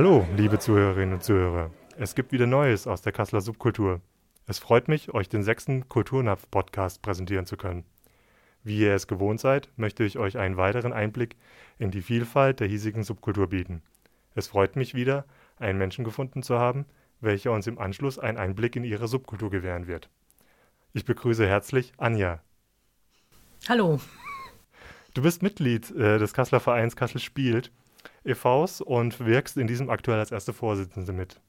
Hallo, 0.00 0.26
liebe 0.34 0.58
Zuhörerinnen 0.58 1.12
und 1.12 1.22
Zuhörer. 1.22 1.70
Es 1.98 2.14
gibt 2.14 2.32
wieder 2.32 2.46
Neues 2.46 2.86
aus 2.86 3.02
der 3.02 3.12
Kasseler 3.12 3.42
Subkultur. 3.42 4.00
Es 4.46 4.58
freut 4.58 4.88
mich, 4.88 5.12
euch 5.12 5.28
den 5.28 5.42
sechsten 5.42 5.90
Kulturnapf-Podcast 5.90 7.02
präsentieren 7.02 7.44
zu 7.44 7.58
können. 7.58 7.84
Wie 8.64 8.78
ihr 8.78 8.94
es 8.94 9.08
gewohnt 9.08 9.40
seid, 9.40 9.68
möchte 9.76 10.02
ich 10.04 10.18
euch 10.18 10.38
einen 10.38 10.56
weiteren 10.56 10.94
Einblick 10.94 11.36
in 11.78 11.90
die 11.90 12.00
Vielfalt 12.00 12.60
der 12.60 12.66
hiesigen 12.66 13.02
Subkultur 13.02 13.48
bieten. 13.48 13.82
Es 14.34 14.48
freut 14.48 14.74
mich 14.74 14.94
wieder, 14.94 15.26
einen 15.58 15.78
Menschen 15.78 16.02
gefunden 16.02 16.42
zu 16.42 16.58
haben, 16.58 16.86
welcher 17.20 17.52
uns 17.52 17.66
im 17.66 17.78
Anschluss 17.78 18.18
einen 18.18 18.38
Einblick 18.38 18.76
in 18.76 18.84
ihre 18.84 19.06
Subkultur 19.06 19.50
gewähren 19.50 19.86
wird. 19.86 20.08
Ich 20.94 21.04
begrüße 21.04 21.46
herzlich 21.46 21.92
Anja. 21.98 22.40
Hallo. 23.68 24.00
Du 25.12 25.20
bist 25.20 25.42
Mitglied 25.42 25.90
äh, 25.90 26.16
des 26.16 26.32
Kasseler 26.32 26.60
Vereins 26.60 26.96
Kassel 26.96 27.20
spielt 27.20 27.70
e.V.s 28.24 28.80
und 28.80 29.20
wirkst 29.20 29.56
in 29.56 29.66
diesem 29.66 29.90
aktuell 29.90 30.18
als 30.18 30.32
erste 30.32 30.52
Vorsitzende 30.52 31.12
mit. 31.12 31.40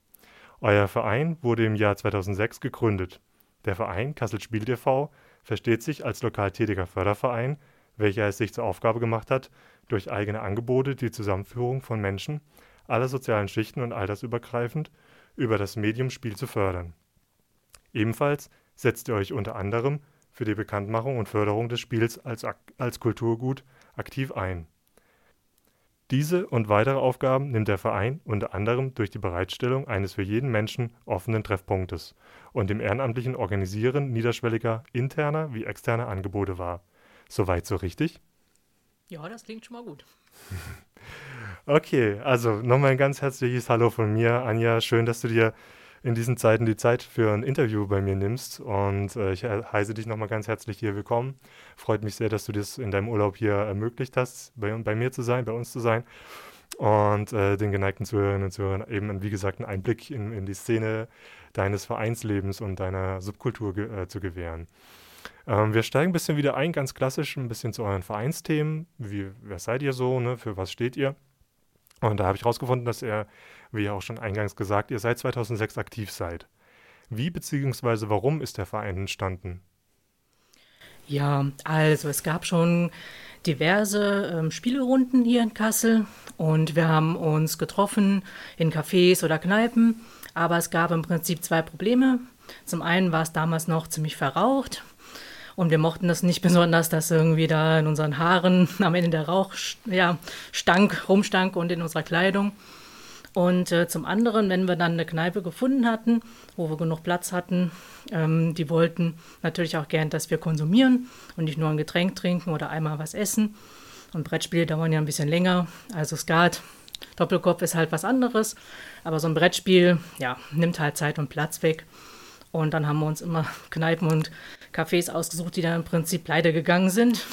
Euer 0.61 0.87
Verein 0.87 1.37
wurde 1.41 1.65
im 1.65 1.75
Jahr 1.75 1.95
2006 1.95 2.59
gegründet. 2.59 3.19
Der 3.65 3.75
Verein 3.75 4.15
Kassel 4.15 4.41
spielt 4.41 4.69
e.V. 4.69 5.11
versteht 5.43 5.83
sich 5.83 6.05
als 6.05 6.21
lokal 6.23 6.51
tätiger 6.51 6.87
Förderverein, 6.87 7.57
welcher 7.97 8.27
es 8.27 8.37
sich 8.37 8.53
zur 8.53 8.63
Aufgabe 8.63 8.99
gemacht 8.99 9.31
hat, 9.31 9.51
durch 9.87 10.11
eigene 10.11 10.41
Angebote 10.41 10.95
die 10.95 11.11
Zusammenführung 11.11 11.81
von 11.81 11.99
Menschen 11.99 12.41
aller 12.87 13.07
sozialen 13.07 13.47
Schichten 13.47 13.81
und 13.81 13.93
altersübergreifend 13.93 14.91
über 15.35 15.57
das 15.57 15.75
Medium 15.75 16.09
Spiel 16.09 16.35
zu 16.35 16.47
fördern. 16.47 16.93
Ebenfalls 17.93 18.49
setzt 18.75 19.07
ihr 19.07 19.15
euch 19.15 19.33
unter 19.33 19.55
anderem 19.55 19.99
für 20.31 20.45
die 20.45 20.55
Bekanntmachung 20.55 21.17
und 21.17 21.29
Förderung 21.29 21.69
des 21.69 21.79
Spiels 21.79 22.19
als, 22.19 22.45
als 22.77 22.99
Kulturgut 22.99 23.63
aktiv 23.95 24.31
ein. 24.31 24.67
Diese 26.11 26.45
und 26.45 26.67
weitere 26.67 26.97
Aufgaben 26.97 27.51
nimmt 27.51 27.69
der 27.69 27.77
Verein 27.77 28.19
unter 28.25 28.53
anderem 28.53 28.93
durch 28.93 29.09
die 29.09 29.17
Bereitstellung 29.17 29.87
eines 29.87 30.11
für 30.11 30.21
jeden 30.21 30.51
Menschen 30.51 30.93
offenen 31.05 31.41
Treffpunktes 31.41 32.15
und 32.51 32.69
dem 32.69 32.81
ehrenamtlichen 32.81 33.33
Organisieren 33.33 34.11
niederschwelliger 34.11 34.83
interner 34.91 35.53
wie 35.53 35.63
externer 35.63 36.09
Angebote 36.09 36.57
wahr. 36.57 36.83
Soweit 37.29 37.65
so 37.65 37.77
richtig? 37.77 38.19
Ja, 39.07 39.29
das 39.29 39.45
klingt 39.45 39.65
schon 39.65 39.77
mal 39.77 39.85
gut. 39.85 40.05
okay, 41.65 42.19
also 42.19 42.55
nochmal 42.61 42.91
ein 42.91 42.97
ganz 42.97 43.21
herzliches 43.21 43.69
Hallo 43.69 43.89
von 43.89 44.11
mir, 44.11 44.43
Anja. 44.43 44.81
Schön, 44.81 45.05
dass 45.05 45.21
du 45.21 45.29
dir 45.29 45.53
in 46.03 46.15
diesen 46.15 46.37
Zeiten 46.37 46.65
die 46.65 46.75
Zeit 46.75 47.03
für 47.03 47.31
ein 47.31 47.43
Interview 47.43 47.87
bei 47.87 48.01
mir 48.01 48.15
nimmst. 48.15 48.59
Und 48.59 49.15
äh, 49.15 49.33
ich 49.33 49.43
heiße 49.43 49.93
dich 49.93 50.07
nochmal 50.07 50.27
ganz 50.27 50.47
herzlich 50.47 50.79
hier 50.79 50.95
willkommen. 50.95 51.39
Freut 51.75 52.03
mich 52.03 52.15
sehr, 52.15 52.29
dass 52.29 52.45
du 52.45 52.51
das 52.51 52.77
in 52.77 52.91
deinem 52.91 53.09
Urlaub 53.09 53.37
hier 53.37 53.53
ermöglicht 53.53 54.17
hast, 54.17 54.53
bei, 54.55 54.75
bei 54.77 54.95
mir 54.95 55.11
zu 55.11 55.21
sein, 55.21 55.45
bei 55.45 55.51
uns 55.51 55.71
zu 55.71 55.79
sein. 55.79 56.03
Und 56.77 57.33
äh, 57.33 57.57
den 57.57 57.71
geneigten 57.71 58.05
Zuhörerinnen 58.05 58.45
und 58.45 58.51
Zuhörern 58.51 58.85
eben, 58.89 59.21
wie 59.21 59.29
gesagt, 59.29 59.59
einen 59.59 59.69
Einblick 59.69 60.09
in, 60.09 60.31
in 60.31 60.45
die 60.45 60.53
Szene 60.53 61.07
deines 61.53 61.85
Vereinslebens 61.85 62.61
und 62.61 62.79
deiner 62.79 63.21
Subkultur 63.21 63.73
ge 63.73 64.03
äh, 64.03 64.07
zu 64.07 64.19
gewähren. 64.19 64.67
Ähm, 65.45 65.73
wir 65.73 65.83
steigen 65.83 66.09
ein 66.09 66.13
bisschen 66.13 66.37
wieder 66.37 66.55
ein, 66.55 66.71
ganz 66.71 66.93
klassisch, 66.95 67.37
ein 67.37 67.47
bisschen 67.47 67.73
zu 67.73 67.83
euren 67.83 68.01
Vereinsthemen. 68.01 68.87
Wie, 68.97 69.27
wer 69.41 69.59
seid 69.59 69.83
ihr 69.83 69.93
so? 69.93 70.19
Ne? 70.19 70.37
Für 70.37 70.57
was 70.57 70.71
steht 70.71 70.97
ihr? 70.97 71.15
Und 72.01 72.19
da 72.19 72.25
habe 72.25 72.35
ich 72.35 72.43
herausgefunden, 72.43 72.85
dass 72.85 73.01
er, 73.01 73.27
wie 73.71 73.89
auch 73.89 74.01
schon 74.01 74.19
eingangs 74.19 74.55
gesagt, 74.55 74.91
ihr 74.91 74.99
seit 74.99 75.19
2006 75.19 75.77
aktiv 75.77 76.11
seid. 76.11 76.47
Wie 77.09 77.29
bzw. 77.29 78.09
warum 78.09 78.41
ist 78.41 78.57
der 78.57 78.65
Verein 78.65 78.97
entstanden? 78.97 79.61
Ja, 81.07 81.45
also 81.63 82.09
es 82.09 82.23
gab 82.23 82.45
schon 82.45 82.91
diverse 83.45 84.33
ähm, 84.37 84.51
Spielerunden 84.51 85.25
hier 85.25 85.43
in 85.43 85.53
Kassel 85.53 86.05
und 86.37 86.75
wir 86.75 86.87
haben 86.87 87.15
uns 87.15 87.57
getroffen 87.57 88.23
in 88.57 88.71
Cafés 88.71 89.23
oder 89.23 89.39
Kneipen, 89.39 90.01
aber 90.33 90.57
es 90.57 90.69
gab 90.69 90.91
im 90.91 91.01
Prinzip 91.01 91.43
zwei 91.43 91.61
Probleme. 91.61 92.19
Zum 92.65 92.81
einen 92.81 93.11
war 93.11 93.23
es 93.23 93.33
damals 93.33 93.67
noch 93.67 93.87
ziemlich 93.87 94.15
verraucht 94.15 94.83
und 95.55 95.69
wir 95.69 95.77
mochten 95.77 96.07
das 96.07 96.23
nicht 96.23 96.41
besonders, 96.41 96.89
dass 96.89 97.11
irgendwie 97.11 97.47
da 97.47 97.79
in 97.79 97.87
unseren 97.87 98.17
Haaren 98.17 98.67
am 98.79 98.95
Ende 98.95 99.09
der 99.09 99.27
Rauch 99.27 99.53
ja, 99.85 100.17
stank, 100.51 101.09
rumstank 101.09 101.55
und 101.55 101.71
in 101.71 101.81
unserer 101.81 102.03
Kleidung. 102.03 102.51
Und 103.33 103.71
äh, 103.71 103.87
zum 103.87 104.05
anderen, 104.05 104.49
wenn 104.49 104.67
wir 104.67 104.75
dann 104.75 104.93
eine 104.93 105.05
Kneipe 105.05 105.41
gefunden 105.41 105.85
hatten, 105.85 106.21
wo 106.57 106.69
wir 106.69 106.75
genug 106.75 107.01
Platz 107.03 107.31
hatten, 107.31 107.71
ähm, 108.11 108.53
die 108.55 108.69
wollten 108.69 109.13
natürlich 109.41 109.77
auch 109.77 109.87
gern, 109.87 110.09
dass 110.09 110.29
wir 110.29 110.37
konsumieren 110.37 111.07
und 111.37 111.45
nicht 111.45 111.57
nur 111.57 111.69
ein 111.69 111.77
Getränk 111.77 112.15
trinken 112.17 112.51
oder 112.51 112.69
einmal 112.69 112.99
was 112.99 113.13
essen. 113.13 113.55
Und 114.13 114.25
Brettspiele 114.25 114.65
dauern 114.65 114.91
ja 114.91 114.99
ein 114.99 115.05
bisschen 115.05 115.29
länger. 115.29 115.67
Also 115.93 116.17
Skat, 116.17 116.61
Doppelkopf 117.15 117.61
ist 117.61 117.75
halt 117.75 117.93
was 117.93 118.03
anderes. 118.03 118.55
Aber 119.05 119.19
so 119.19 119.27
ein 119.27 119.33
Brettspiel, 119.33 119.97
ja, 120.19 120.37
nimmt 120.51 120.79
halt 120.79 120.97
Zeit 120.97 121.17
und 121.17 121.29
Platz 121.29 121.63
weg. 121.63 121.85
Und 122.51 122.73
dann 122.73 122.85
haben 122.85 122.99
wir 122.99 123.05
uns 123.05 123.21
immer 123.21 123.45
Kneipen 123.69 124.09
und 124.09 124.29
Cafés 124.73 125.09
ausgesucht, 125.09 125.55
die 125.55 125.61
dann 125.61 125.77
im 125.77 125.83
Prinzip 125.83 126.23
pleite 126.23 126.53
gegangen 126.53 126.89
sind, 126.89 127.25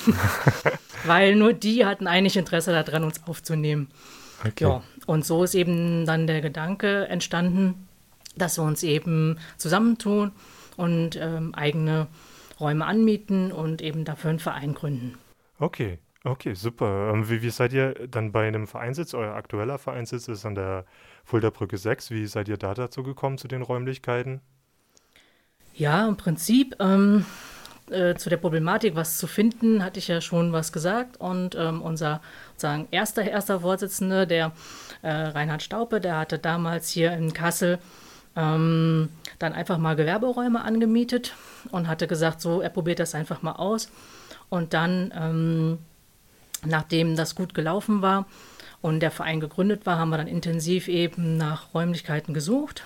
weil 1.05 1.37
nur 1.37 1.53
die 1.53 1.85
hatten 1.85 2.07
eigentlich 2.07 2.37
Interesse 2.37 2.73
daran, 2.73 3.05
uns 3.05 3.23
aufzunehmen. 3.27 3.89
Okay. 4.45 4.65
Ja, 4.65 4.83
und 5.07 5.25
so 5.25 5.45
ist 5.45 5.55
eben 5.55 6.07
dann 6.07 6.27
der 6.27 6.41
Gedanke 6.41 7.09
entstanden, 7.09 7.89
dass 8.37 8.59
wir 8.59 8.63
uns 8.63 8.83
eben 8.83 9.39
zusammentun 9.57 10.33
und 10.77 11.17
ähm, 11.17 11.55
eigene 11.55 12.07
Räume 12.61 12.87
anmieten 12.87 13.53
und 13.53 13.83
eben 13.83 14.05
dafür 14.05 14.31
einen 14.31 14.39
Verein 14.39 14.75
gründen. 14.75 15.19
Okay, 15.59 15.99
okay, 16.25 16.55
super. 16.55 17.13
Ähm, 17.13 17.29
wie, 17.29 17.43
wie, 17.43 17.51
seid 17.51 17.73
ihr 17.73 17.95
dann 18.09 18.33
bei 18.33 18.47
einem 18.47 18.67
Vereinssitz? 18.67 19.15
Euer 19.15 19.35
aktueller 19.35 19.79
Vereinssitz 19.79 20.29
ist 20.29 20.47
an 20.47 20.55
der 20.55 20.85
Fuldabrücke 21.25 21.79
6. 21.79 22.11
Wie 22.11 22.27
seid 22.27 22.49
ihr 22.49 22.57
da 22.57 22.75
dazu 22.75 23.03
gekommen, 23.03 23.39
zu 23.39 23.49
den 23.49 23.63
Räumlichkeiten? 23.63 24.41
Ja, 25.79 26.09
im 26.09 26.17
Prinzip 26.17 26.75
ähm, 26.81 27.25
äh, 27.89 28.17
zu 28.17 28.29
der 28.29 28.37
Problematik, 28.37 28.97
was 28.97 29.17
zu 29.17 29.29
finden, 29.29 29.85
hatte 29.85 30.01
ich 30.01 30.09
ja 30.09 30.21
schon 30.21 30.53
was 30.53 30.73
gesagt. 30.73 31.19
Und 31.19 31.55
ähm, 31.55 31.83
unser 31.83 32.21
sozusagen 32.51 32.89
erster, 32.91 33.23
erster 33.23 33.61
Vorsitzende, 33.61 34.27
der 34.27 34.51
äh, 35.03 35.09
Reinhard 35.09 35.63
Staupe, 35.63 36.01
der 36.01 36.19
hatte 36.19 36.41
damals 36.41 36.91
hier 36.91 37.13
in 37.13 37.33
Kassel 37.33 37.79
ähm, 38.35 39.11
dann 39.39 39.53
einfach 39.53 39.79
mal 39.79 39.95
Gewerberäume 39.95 40.63
angemietet 40.63 41.35
und 41.71 41.87
hatte 41.87 42.09
gesagt, 42.09 42.41
so, 42.41 42.61
er 42.61 42.71
probiert 42.71 42.99
das 42.99 43.15
einfach 43.15 43.43
mal 43.43 43.53
aus. 43.53 43.89
Und 44.49 44.75
dann, 44.75 45.15
ähm, 45.17 45.79
nachdem 46.67 47.15
das 47.15 47.37
gut 47.37 47.55
gelaufen 47.55 48.03
war 48.03 48.27
und 48.83 48.99
der 48.99 49.13
Verein 49.13 49.39
gegründet 49.39 49.87
war, 49.87 49.97
haben 49.97 50.11
wir 50.11 50.19
dann 50.19 50.27
intensiv 50.27 50.89
eben 50.89 51.37
nach 51.37 51.73
Räumlichkeiten 51.73 52.35
gesucht 52.35 52.83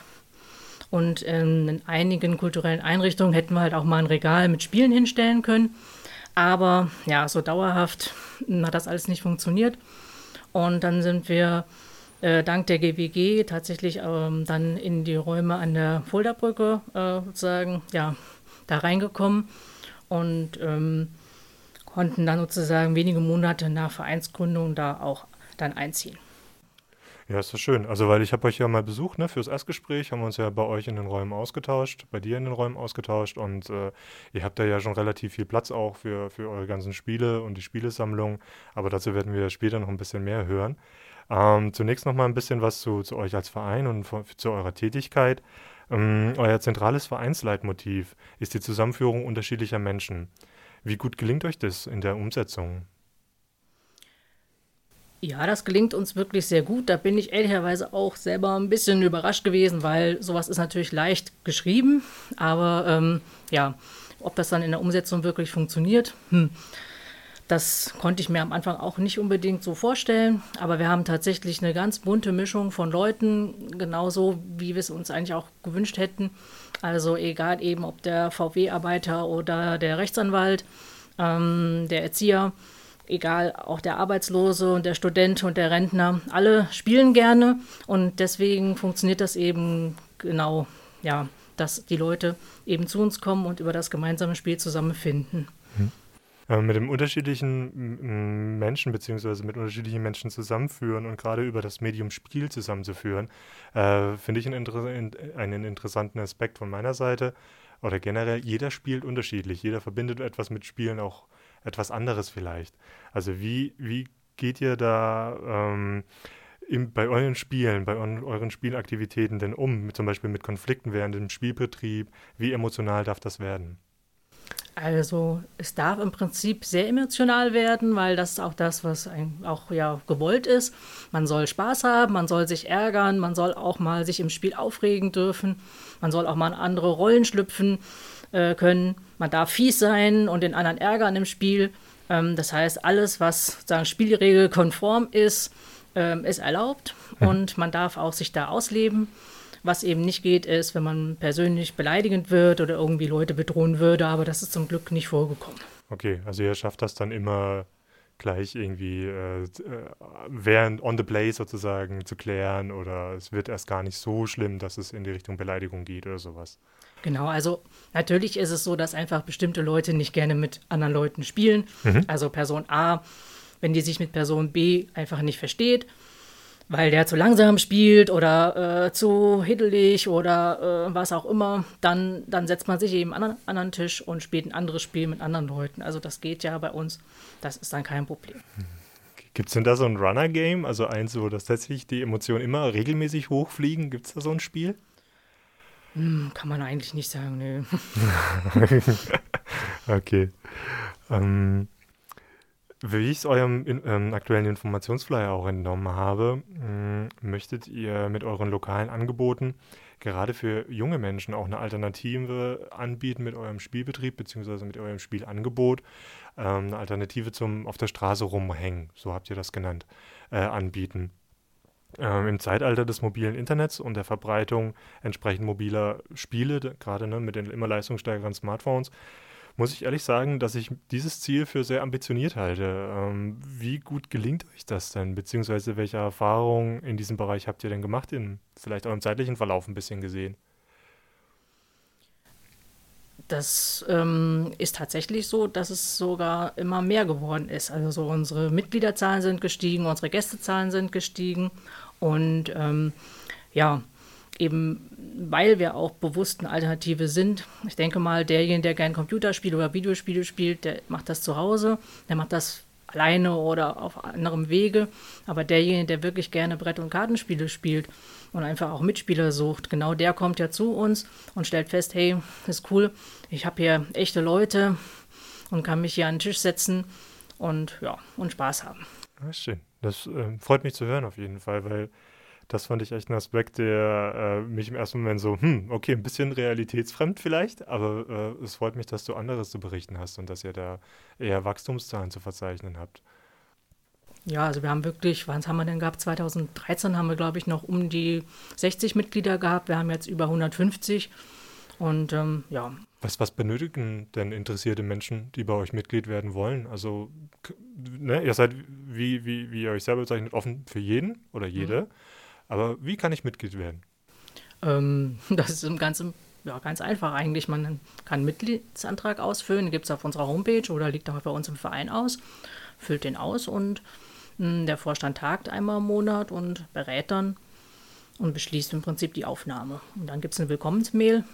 und 0.92 1.25
ähm, 1.26 1.69
in 1.70 1.82
einigen 1.86 2.36
kulturellen 2.36 2.82
Einrichtungen 2.82 3.32
hätten 3.32 3.54
wir 3.54 3.60
halt 3.60 3.72
auch 3.72 3.82
mal 3.82 3.97
ein 3.97 4.06
Regal 4.06 4.48
mit 4.48 4.62
Spielen 4.62 4.92
hinstellen 4.92 5.41
können. 5.41 5.75
Aber 6.34 6.91
ja, 7.06 7.26
so 7.28 7.41
dauerhaft 7.41 8.12
hat 8.62 8.75
das 8.75 8.86
alles 8.86 9.08
nicht 9.08 9.22
funktioniert. 9.22 9.78
Und 10.53 10.84
dann 10.84 11.00
sind 11.00 11.30
wir 11.30 11.64
äh, 12.20 12.44
dank 12.44 12.66
der 12.66 12.78
GWG 12.78 13.44
tatsächlich 13.44 14.00
ähm, 14.04 14.44
dann 14.44 14.76
in 14.76 15.04
die 15.04 15.16
Räume 15.16 15.54
an 15.54 15.72
der 15.72 16.03
Fuldabrücke 16.10 16.83
äh, 16.92 17.24
sozusagen 17.24 17.80
ja, 17.92 18.15
da 18.66 18.78
reingekommen 18.78 19.48
und 20.10 20.60
ähm, 20.60 21.09
konnten 21.86 22.27
dann 22.27 22.39
sozusagen 22.39 22.97
wenige 22.97 23.21
Monate 23.21 23.71
nach 23.71 23.91
Vereinsgründung 23.91 24.74
da 24.74 25.00
auch 25.00 25.24
dann 25.56 25.72
einziehen. 25.72 26.18
Ja, 27.28 27.39
ist 27.39 27.53
das 27.53 27.60
schön. 27.60 27.86
Also, 27.86 28.09
weil 28.09 28.21
ich 28.22 28.33
habe 28.33 28.48
euch 28.48 28.59
ja 28.59 28.66
mal 28.69 28.83
besucht, 28.83 29.19
ne, 29.19 29.28
fürs 29.28 29.47
Erstgespräch, 29.47 30.10
haben 30.13 30.21
wir 30.21 30.27
uns 30.27 30.36
ja 30.36 30.51
bei 30.51 30.63
euch 30.63 30.89
in 30.89 30.97
den 30.97 31.07
Räumen 31.07 31.33
ausgetauscht, 31.33 32.07
bei 32.10 32.21
dir 32.21 32.36
in 32.36 32.45
den 32.45 32.53
Räumen 32.53 32.77
ausgetauscht 32.77 33.39
und 33.39 33.71
äh, 33.71 33.92
ihr 34.33 34.42
habt 34.42 34.59
da 34.59 34.65
ja 34.65 34.80
schon 34.80 34.92
relativ 34.92 35.34
viel 35.34 35.45
Platz 35.45 35.71
auch 35.71 35.97
für, 35.97 36.30
für 36.30 36.48
eure 36.51 36.66
ganzen 36.66 36.92
Spiele 36.92 37.42
und 37.42 37.54
die 37.57 37.63
Spielesammlung, 37.63 38.41
aber 38.74 38.91
dazu 38.91 39.15
werden 39.15 39.33
wir 39.33 39.51
später 39.51 39.78
noch 39.78 39.89
ein 39.89 39.97
bisschen 39.97 40.24
mehr 40.24 40.47
hören. 40.47 40.77
Ähm, 41.30 41.72
zunächst 41.72 42.07
noch 42.07 42.15
mal 42.15 42.24
ein 42.24 42.34
bisschen 42.34 42.60
was 42.60 42.80
zu, 42.80 43.03
zu 43.03 43.16
euch 43.16 43.34
als 43.34 43.48
Verein 43.48 43.86
und 43.86 44.07
zu 44.36 44.51
eurer 44.51 44.75
Tätigkeit. 44.75 45.42
Ähm, 45.91 46.34
euer 46.36 46.60
zentrales 46.60 47.07
Vereinsleitmotiv 47.07 48.16
ist 48.39 48.54
die 48.54 48.60
Zusammenführung 48.60 49.25
unterschiedlicher 49.27 49.78
Menschen. 49.78 50.28
Wie 50.84 50.97
gut 50.97 51.16
gelingt 51.18 51.45
euch 51.45 51.59
das 51.59 51.86
in 51.86 52.01
der 52.01 52.16
Umsetzung? 52.16 52.86
Ja, 55.24 55.47
das 55.47 55.65
gelingt 55.65 55.95
uns 55.95 56.16
wirklich 56.16 56.47
sehr 56.47 56.63
gut. 56.63 56.89
Da 56.89 56.97
bin 56.97 57.16
ich 57.16 57.33
ehrlicherweise 57.33 57.92
auch 57.92 58.16
selber 58.16 58.57
ein 58.59 58.69
bisschen 58.69 59.03
überrascht 59.03 59.45
gewesen, 59.45 59.84
weil 59.84 60.21
sowas 60.21 60.48
ist 60.48 60.59
natürlich 60.59 60.91
leicht 60.91 61.33
geschrieben, 61.45 62.03
aber 62.36 62.84
ähm, 62.89 63.21
ja, 63.53 63.74
ob 64.19 64.34
das 64.34 64.48
dann 64.48 64.63
in 64.63 64.72
der 64.72 64.80
Umsetzung 64.80 65.22
wirklich 65.22 65.53
funktioniert, 65.53 66.15
hm, 66.30 66.51
das 67.47 67.95
konnte 68.01 68.21
ich 68.21 68.30
mir 68.30 68.42
am 68.42 68.51
Anfang 68.51 68.77
auch 68.77 68.98
nicht 68.98 69.21
unbedingt 69.21 69.63
so 69.63 69.77
vorstellen. 69.77 70.42
Aber 70.59 70.80
wir 70.80 70.89
haben 70.89 71.04
tatsächlich 71.04 71.63
eine 71.63 71.72
ganz 71.72 72.01
bunte 72.01 72.33
Mischung 72.33 72.72
von 72.72 72.91
Leuten, 72.91 73.68
genauso 73.78 74.42
wie 74.57 74.75
wir 74.75 74.80
es 74.80 74.91
uns 74.91 75.13
eigentlich 75.13 75.34
auch 75.34 75.47
gewünscht 75.63 75.98
hätten. 75.98 76.30
Also 76.80 77.16
egal 77.16 77.63
eben, 77.63 77.84
ob 77.84 78.03
der 78.03 78.33
VW-Arbeiter 78.33 79.27
oder 79.28 79.78
der 79.78 79.98
Rechtsanwalt, 79.98 80.65
ähm, 81.18 81.86
der 81.89 82.03
Erzieher 82.03 82.53
egal, 83.07 83.53
auch 83.53 83.81
der 83.81 83.99
Arbeitslose 83.99 84.72
und 84.72 84.87
der 84.87 84.95
Student 84.95 85.45
und 85.45 85.57
der 85.57 85.71
Rentner, 85.71 86.21
alle 86.31 86.69
spielen 86.71 87.15
gerne 87.15 87.59
und 87.87 88.21
deswegen 88.21 88.77
funktioniert 88.77 89.21
das 89.21 89.37
eben 89.37 89.97
genau, 90.19 90.66
ja, 91.03 91.28
dass 91.57 91.87
die 91.87 91.97
Leute 91.97 92.37
eben 92.66 92.87
zu 92.87 93.01
uns 93.01 93.21
kommen 93.21 93.47
und 93.47 93.60
über 93.60 93.72
das 93.72 93.91
gemeinsame 93.91 94.34
Spiel 94.34 94.57
zusammenfinden. 94.57 95.49
Mhm. 95.77 95.93
Äh, 96.49 96.60
mit 96.60 96.77
dem 96.77 96.91
unterschiedlichen 96.91 98.59
Menschen 98.59 98.93
beziehungsweise 98.93 99.45
mit 99.45 99.57
unterschiedlichen 99.57 100.03
Menschen 100.03 100.31
zusammenführen 100.31 101.07
und 101.07 101.16
gerade 101.16 101.45
über 101.47 101.63
das 101.63 101.81
Medium 101.81 102.10
Spiel 102.10 102.51
zusammenzuführen, 102.51 103.28
äh, 103.75 104.16
finde 104.16 104.41
ich 104.41 104.47
einen, 104.47 105.10
einen 105.37 105.65
interessanten 105.65 106.19
Aspekt 106.19 106.59
von 106.59 106.69
meiner 106.69 106.95
Seite. 106.95 107.34
Oder 107.81 107.99
generell, 107.99 108.45
jeder 108.45 108.71
spielt 108.71 109.04
unterschiedlich. 109.04 109.63
Jeder 109.63 109.81
verbindet 109.81 110.21
etwas 110.21 110.51
mit 110.51 110.65
Spielen 110.65 111.01
auch 111.01 111.25
etwas 111.64 111.91
anderes 111.91 112.28
vielleicht. 112.30 112.76
Also 113.12 113.41
wie, 113.41 113.74
wie 113.78 114.09
geht 114.36 114.60
ihr 114.60 114.76
da 114.76 115.38
ähm, 115.72 116.04
im, 116.68 116.92
bei 116.92 117.09
euren 117.09 117.34
Spielen, 117.34 117.84
bei 117.84 117.97
euren, 117.97 118.50
Spielaktivitäten 118.50 119.38
denn 119.38 119.54
um? 119.54 119.92
Zum 119.94 120.06
Beispiel 120.06 120.30
mit 120.30 120.42
Konflikten 120.42 120.92
während 120.92 121.14
dem 121.14 121.28
Spielbetrieb? 121.28 122.10
Wie 122.38 122.53
emotional 122.53 123.04
darf 123.04 123.20
das 123.20 123.41
werden? 123.41 123.78
Also 124.75 125.43
es 125.59 125.75
darf 125.75 126.01
im 126.01 126.13
Prinzip 126.13 126.65
sehr 126.65 126.89
emotional 126.89 127.53
werden, 127.53 127.95
weil 127.95 128.16
das 128.16 128.33
ist 128.33 128.41
auch 128.41 128.54
das, 128.54 128.84
was 128.84 129.09
auch 129.45 129.71
ja 129.71 130.01
gewollt 130.07 130.47
ist. 130.47 130.75
Man 131.10 131.27
soll 131.27 131.47
Spaß 131.47 131.84
haben, 131.84 132.15
man 132.15 132.27
soll 132.27 132.49
sich 132.49 132.71
ärgern, 132.71 133.19
man 133.19 133.34
soll 133.34 133.53
auch 133.53 133.78
mal 133.78 134.07
sich 134.07 134.19
im 134.19 134.31
Spiel 134.31 134.54
aufregen 134.54 135.13
dürfen, 135.13 135.60
man 136.01 136.10
soll 136.10 136.27
auch 136.27 136.37
mal 136.37 136.49
in 136.49 136.54
andere 136.54 136.91
Rollen 136.91 137.25
schlüpfen 137.25 137.78
äh, 138.33 138.54
können. 138.54 138.97
Man 139.19 139.31
darf 139.31 139.51
fies 139.51 139.78
sein 139.78 140.28
und 140.28 140.43
den 140.43 140.54
anderen 140.54 140.78
ärgern 140.78 141.16
im 141.16 141.27
Spiel. 141.27 141.71
Ähm, 142.09 142.34
das 142.34 142.53
heißt, 142.53 142.84
alles, 142.84 143.21
was 143.21 143.59
sagen 143.66 143.84
Spielregelkonform 143.84 145.09
ist, 145.10 145.53
ähm, 145.95 146.25
ist 146.25 146.39
erlaubt 146.39 146.95
mhm. 147.21 147.28
und 147.28 147.59
man 147.59 147.71
darf 147.71 147.99
auch 147.99 148.15
sich 148.15 148.33
da 148.33 148.49
ausleben. 148.49 149.09
Was 149.62 149.84
eben 149.84 150.00
nicht 150.00 150.22
geht, 150.22 150.44
ist, 150.47 150.74
wenn 150.74 150.82
man 150.82 151.16
persönlich 151.16 151.74
beleidigend 151.74 152.30
wird 152.30 152.60
oder 152.60 152.74
irgendwie 152.74 153.06
Leute 153.06 153.34
bedrohen 153.34 153.78
würde, 153.78 154.06
aber 154.06 154.24
das 154.24 154.42
ist 154.42 154.53
zum 154.53 154.66
Glück 154.66 154.91
nicht 154.91 155.09
vorgekommen. 155.09 155.60
Okay, 155.88 156.20
also 156.24 156.42
ihr 156.42 156.54
schafft 156.54 156.82
das 156.82 156.94
dann 156.94 157.12
immer 157.12 157.66
gleich 158.18 158.54
irgendwie 158.54 159.04
äh, 159.04 159.42
äh, 159.42 159.48
während 160.28 160.82
on 160.82 160.97
the 160.97 161.03
play 161.03 161.30
sozusagen 161.32 162.04
zu 162.06 162.16
klären 162.16 162.70
oder 162.70 163.14
es 163.14 163.32
wird 163.32 163.48
erst 163.48 163.66
gar 163.66 163.82
nicht 163.82 163.98
so 163.98 164.26
schlimm, 164.26 164.59
dass 164.59 164.78
es 164.78 164.92
in 164.92 165.04
die 165.04 165.10
Richtung 165.10 165.36
Beleidigung 165.36 165.84
geht 165.84 166.06
oder 166.06 166.18
sowas. 166.18 166.58
Genau, 167.03 167.26
also 167.26 167.62
natürlich 167.92 168.38
ist 168.38 168.50
es 168.50 168.65
so, 168.65 168.76
dass 168.76 168.94
einfach 168.94 169.22
bestimmte 169.22 169.60
Leute 169.60 169.92
nicht 169.92 170.12
gerne 170.12 170.34
mit 170.34 170.60
anderen 170.68 170.92
Leuten 170.92 171.24
spielen. 171.24 171.65
Mhm. 171.82 172.04
Also 172.06 172.30
Person 172.30 172.65
A, 172.68 173.03
wenn 173.60 173.72
die 173.72 173.80
sich 173.80 173.98
mit 173.98 174.12
Person 174.12 174.53
B 174.53 174.86
einfach 174.94 175.20
nicht 175.20 175.38
versteht, 175.38 175.86
weil 176.68 176.91
der 176.91 177.06
zu 177.06 177.16
langsam 177.16 177.59
spielt 177.59 178.10
oder 178.10 178.86
äh, 178.86 178.92
zu 178.92 179.42
hiddelig 179.42 180.09
oder 180.09 180.88
äh, 180.88 180.94
was 180.94 181.12
auch 181.12 181.24
immer, 181.24 181.64
dann, 181.80 182.24
dann 182.26 182.47
setzt 182.47 182.68
man 182.68 182.78
sich 182.78 182.92
eben 182.94 183.12
an 183.12 183.22
einen 183.22 183.36
anderen 183.47 183.72
Tisch 183.72 184.00
und 184.00 184.22
spielt 184.22 184.47
ein 184.47 184.53
anderes 184.53 184.82
Spiel 184.82 185.06
mit 185.06 185.20
anderen 185.20 185.48
Leuten. 185.48 185.82
Also 185.82 186.00
das 186.00 186.20
geht 186.20 186.42
ja 186.44 186.56
bei 186.59 186.70
uns, 186.70 186.98
das 187.41 187.56
ist 187.56 187.72
dann 187.72 187.82
kein 187.82 188.06
Problem. 188.06 188.41
Gibt 189.34 189.48
es 189.48 189.54
denn 189.54 189.64
da 189.64 189.76
so 189.76 189.86
ein 189.86 189.97
Runner-Game, 189.97 190.66
also 190.66 190.86
eins, 190.86 191.18
wo 191.18 191.28
das 191.28 191.44
tatsächlich 191.44 191.86
die 191.86 192.03
Emotionen 192.03 192.44
immer 192.44 192.74
regelmäßig 192.74 193.30
hochfliegen? 193.30 193.91
Gibt 193.91 194.06
es 194.06 194.15
da 194.15 194.20
so 194.20 194.30
ein 194.30 194.41
Spiel? 194.41 194.74
Hm, 195.94 196.32
kann 196.34 196.48
man 196.48 196.62
eigentlich 196.62 196.94
nicht 196.94 197.10
sagen, 197.10 197.38
nö. 197.38 197.62
okay. 199.94 200.30
Ähm, 201.10 201.68
wie 202.82 203.10
ich 203.10 203.18
es 203.18 203.26
eurem 203.26 203.64
in, 203.64 203.82
ähm, 203.86 204.14
aktuellen 204.14 204.46
Informationsflyer 204.46 205.30
auch 205.30 205.46
entnommen 205.46 205.88
habe, 205.88 206.42
mh, 206.48 206.64
hm, 206.64 207.08
möchtet 207.22 207.68
ihr 207.68 208.08
mit 208.08 208.24
euren 208.24 208.50
lokalen 208.50 208.90
Angeboten 208.90 209.54
gerade 210.02 210.34
für 210.34 210.70
junge 210.70 210.98
Menschen 210.98 211.32
auch 211.32 211.46
eine 211.46 211.58
Alternative 211.58 212.68
anbieten 212.72 213.22
mit 213.22 213.34
eurem 213.34 213.60
Spielbetrieb 213.60 214.16
bzw. 214.16 214.64
mit 214.64 214.76
eurem 214.76 214.98
Spielangebot, 214.98 215.82
ähm, 216.36 216.66
eine 216.66 216.76
Alternative 216.76 217.32
zum 217.32 217.66
auf 217.66 217.78
der 217.78 217.86
Straße 217.86 218.24
rumhängen, 218.24 218.90
so 218.94 219.14
habt 219.14 219.30
ihr 219.30 219.36
das 219.36 219.52
genannt, 219.52 219.86
äh, 220.30 220.38
anbieten. 220.38 221.12
Ähm, 221.98 222.26
Im 222.26 222.38
Zeitalter 222.40 222.84
des 222.84 223.00
mobilen 223.00 223.34
Internets 223.34 223.78
und 223.78 223.94
der 223.94 224.04
Verbreitung 224.04 224.74
entsprechend 225.02 225.46
mobiler 225.46 226.02
Spiele, 226.14 226.58
gerade 226.80 227.06
ne, 227.06 227.20
mit 227.20 227.36
den 227.36 227.46
immer 227.46 227.68
leistungsstärkeren 227.68 228.34
Smartphones, 228.34 228.90
muss 229.57 229.72
ich 229.72 229.84
ehrlich 229.84 230.03
sagen, 230.03 230.39
dass 230.39 230.54
ich 230.54 230.71
dieses 230.91 231.21
Ziel 231.21 231.47
für 231.47 231.65
sehr 231.65 231.83
ambitioniert 231.83 232.37
halte. 232.37 232.91
Ähm, 232.91 233.39
wie 233.47 233.78
gut 233.78 234.10
gelingt 234.10 234.45
euch 234.54 234.65
das 234.66 234.93
denn? 234.93 235.15
Beziehungsweise 235.15 235.77
welche 235.77 235.99
Erfahrungen 235.99 236.83
in 236.83 236.97
diesem 236.97 237.16
Bereich 237.16 237.49
habt 237.49 237.63
ihr 237.65 237.71
denn 237.71 237.83
gemacht, 237.83 238.13
in 238.13 238.39
vielleicht 238.57 238.87
eurem 238.87 239.01
zeitlichen 239.01 239.37
Verlauf 239.37 239.69
ein 239.69 239.75
bisschen 239.75 240.01
gesehen? 240.01 240.37
Das 243.28 243.84
ähm, 243.89 244.53
ist 244.59 244.77
tatsächlich 244.77 245.28
so, 245.28 245.47
dass 245.47 245.71
es 245.71 245.97
sogar 245.97 246.57
immer 246.59 246.83
mehr 246.83 247.04
geworden 247.04 247.49
ist. 247.49 247.71
Also 247.71 247.91
so 247.91 248.07
unsere 248.09 248.51
Mitgliederzahlen 248.51 249.22
sind 249.22 249.41
gestiegen, 249.41 249.87
unsere 249.87 250.10
Gästezahlen 250.10 250.71
sind 250.71 250.93
gestiegen 250.93 251.51
und 251.99 252.53
ähm, 252.54 252.93
ja, 253.53 253.83
eben 254.38 254.88
weil 255.14 255.58
wir 255.58 255.74
auch 255.74 255.92
bewusst 255.92 256.40
eine 256.40 256.50
Alternative 256.50 257.08
sind. 257.08 257.46
Ich 257.66 257.76
denke 257.76 257.99
mal, 257.99 258.25
derjenige, 258.25 258.62
der 258.62 258.75
gerne 258.75 258.94
Computerspiele 258.94 259.56
oder 259.56 259.75
Videospiele 259.75 260.25
spielt, 260.25 260.64
der 260.64 260.80
macht 260.88 261.08
das 261.08 261.23
zu 261.23 261.37
Hause, 261.37 261.78
der 262.08 262.16
macht 262.16 262.32
das 262.32 262.64
alleine 262.87 263.37
oder 263.37 263.80
auf 263.80 264.04
anderem 264.04 264.49
Wege. 264.49 264.88
Aber 265.26 265.44
derjenige, 265.44 265.87
der 265.87 266.02
wirklich 266.02 266.30
gerne 266.30 266.56
Brett- 266.56 266.78
und 266.78 266.90
Kartenspiele 266.90 267.49
spielt 267.49 267.88
und 268.32 268.42
einfach 268.42 268.70
auch 268.70 268.80
Mitspieler 268.80 269.32
sucht, 269.32 269.70
genau 269.70 269.94
der 269.94 270.12
kommt 270.12 270.38
ja 270.38 270.50
zu 270.50 270.75
uns 270.75 271.06
und 271.34 271.46
stellt 271.46 271.68
fest, 271.68 271.94
hey, 271.94 272.16
ist 272.46 272.70
cool, 272.70 272.90
ich 273.30 273.46
habe 273.46 273.62
hier 273.62 273.86
echte 273.94 274.20
Leute 274.20 274.76
und 275.50 275.62
kann 275.62 275.80
mich 275.80 275.94
hier 275.94 276.06
an 276.06 276.16
den 276.16 276.20
Tisch 276.20 276.38
setzen 276.38 276.84
und 277.38 277.78
ja, 277.80 277.98
und 278.16 278.32
Spaß 278.32 278.64
haben. 278.64 278.86
Das 279.20 279.30
ist 279.30 279.42
schön. 279.42 279.60
Das 279.82 280.06
äh, 280.06 280.38
freut 280.38 280.64
mich 280.64 280.74
zu 280.74 280.86
hören 280.86 281.04
auf 281.04 281.18
jeden 281.18 281.40
Fall, 281.40 281.64
weil 281.64 281.90
das 282.49 282.66
fand 282.66 282.82
ich 282.82 282.92
echt 282.92 283.08
ein 283.08 283.14
Aspekt, 283.14 283.58
der 283.58 284.14
äh, 284.14 284.40
mich 284.42 284.68
im 284.68 284.75
ersten 284.75 285.00
Moment 285.00 285.20
so, 285.20 285.40
hm, 285.40 285.70
okay, 285.70 285.92
ein 285.92 286.02
bisschen 286.02 286.32
realitätsfremd 286.32 287.20
vielleicht, 287.20 287.68
aber 287.68 288.37
äh, 288.40 288.44
es 288.44 288.56
freut 288.56 288.76
mich, 288.76 288.87
dass 288.87 289.04
du 289.04 289.14
anderes 289.14 289.50
zu 289.50 289.61
berichten 289.61 289.99
hast 289.99 290.18
und 290.18 290.28
dass 290.28 290.44
ihr 290.44 290.52
da 290.52 290.78
eher 291.18 291.44
Wachstumszahlen 291.44 292.11
zu 292.11 292.20
verzeichnen 292.20 292.78
habt. 292.78 293.02
Ja, 294.25 294.46
also 294.46 294.62
wir 294.62 294.70
haben 294.70 294.84
wirklich, 294.84 295.26
wann 295.26 295.42
haben 295.42 295.56
wir 295.56 295.64
denn 295.64 295.80
gehabt? 295.80 296.00
2013 296.00 296.96
haben 296.96 297.08
wir, 297.08 297.16
glaube 297.16 297.38
ich, 297.38 297.46
noch 297.46 297.64
um 297.64 297.88
die 297.88 298.22
60 298.56 298.94
Mitglieder 298.94 299.38
gehabt. 299.38 299.68
Wir 299.68 299.78
haben 299.78 299.90
jetzt 299.90 300.06
über 300.06 300.25
150 300.25 301.11
und 301.78 302.12
ähm, 302.12 302.44
ja. 302.49 302.72
Was, 303.00 303.18
was 303.18 303.32
benötigen 303.32 304.06
denn 304.14 304.30
interessierte 304.30 304.84
Menschen, 304.84 305.32
die 305.32 305.42
bei 305.42 305.54
euch 305.54 305.72
Mitglied 305.72 306.06
werden 306.06 306.34
wollen? 306.34 306.68
Also, 306.68 307.11
ne, 307.99 308.22
ihr 308.22 308.34
seid, 308.34 308.54
wie, 308.68 309.25
wie, 309.25 309.50
wie 309.50 309.62
ihr 309.64 309.72
euch 309.72 309.82
selber 309.82 310.02
bezeichnet, 310.02 310.32
offen 310.32 310.64
für 310.68 310.78
jeden 310.78 311.18
oder 311.32 311.49
jede. 311.49 311.82
Mhm. 311.82 311.87
Aber 312.52 312.76
wie 312.85 312.99
kann 312.99 313.12
ich 313.12 313.25
Mitglied 313.25 313.56
werden? 313.56 313.80
Ähm, 314.61 315.18
das 315.30 315.49
ist 315.49 315.64
im 315.64 315.78
Ganzen 315.78 316.12
ja, 316.44 316.59
ganz 316.59 316.82
einfach 316.82 317.14
eigentlich. 317.14 317.49
Man 317.49 317.80
kann 318.04 318.18
einen 318.18 318.25
Mitgliedsantrag 318.26 319.21
ausfüllen, 319.21 319.71
gibt 319.71 319.87
es 319.87 319.90
auf 319.90 320.04
unserer 320.04 320.26
Homepage 320.26 320.71
oder 320.71 320.90
liegt 320.90 321.09
auch 321.09 321.18
bei 321.23 321.30
uns 321.30 321.49
im 321.49 321.56
Verein 321.56 321.88
aus, 321.88 322.18
füllt 322.78 323.04
den 323.04 323.16
aus 323.16 323.49
und 323.49 323.80
mh, 324.37 324.47
hm, 324.47 324.66
der 324.66 324.76
Vorstand 324.76 325.16
tagt 325.16 325.49
einmal 325.49 325.78
im 325.78 325.85
Monat 325.85 326.30
und 326.30 326.71
berät 326.75 327.11
dann 327.11 327.38
und 328.18 328.35
beschließt 328.35 328.75
im 328.75 328.82
Prinzip 328.82 329.14
die 329.14 329.25
Aufnahme. 329.25 329.80
Und 329.94 330.09
dann 330.09 330.21
gibt 330.21 330.35
es 330.35 330.40
eine 330.40 330.50
Willkommensmail. 330.50 331.25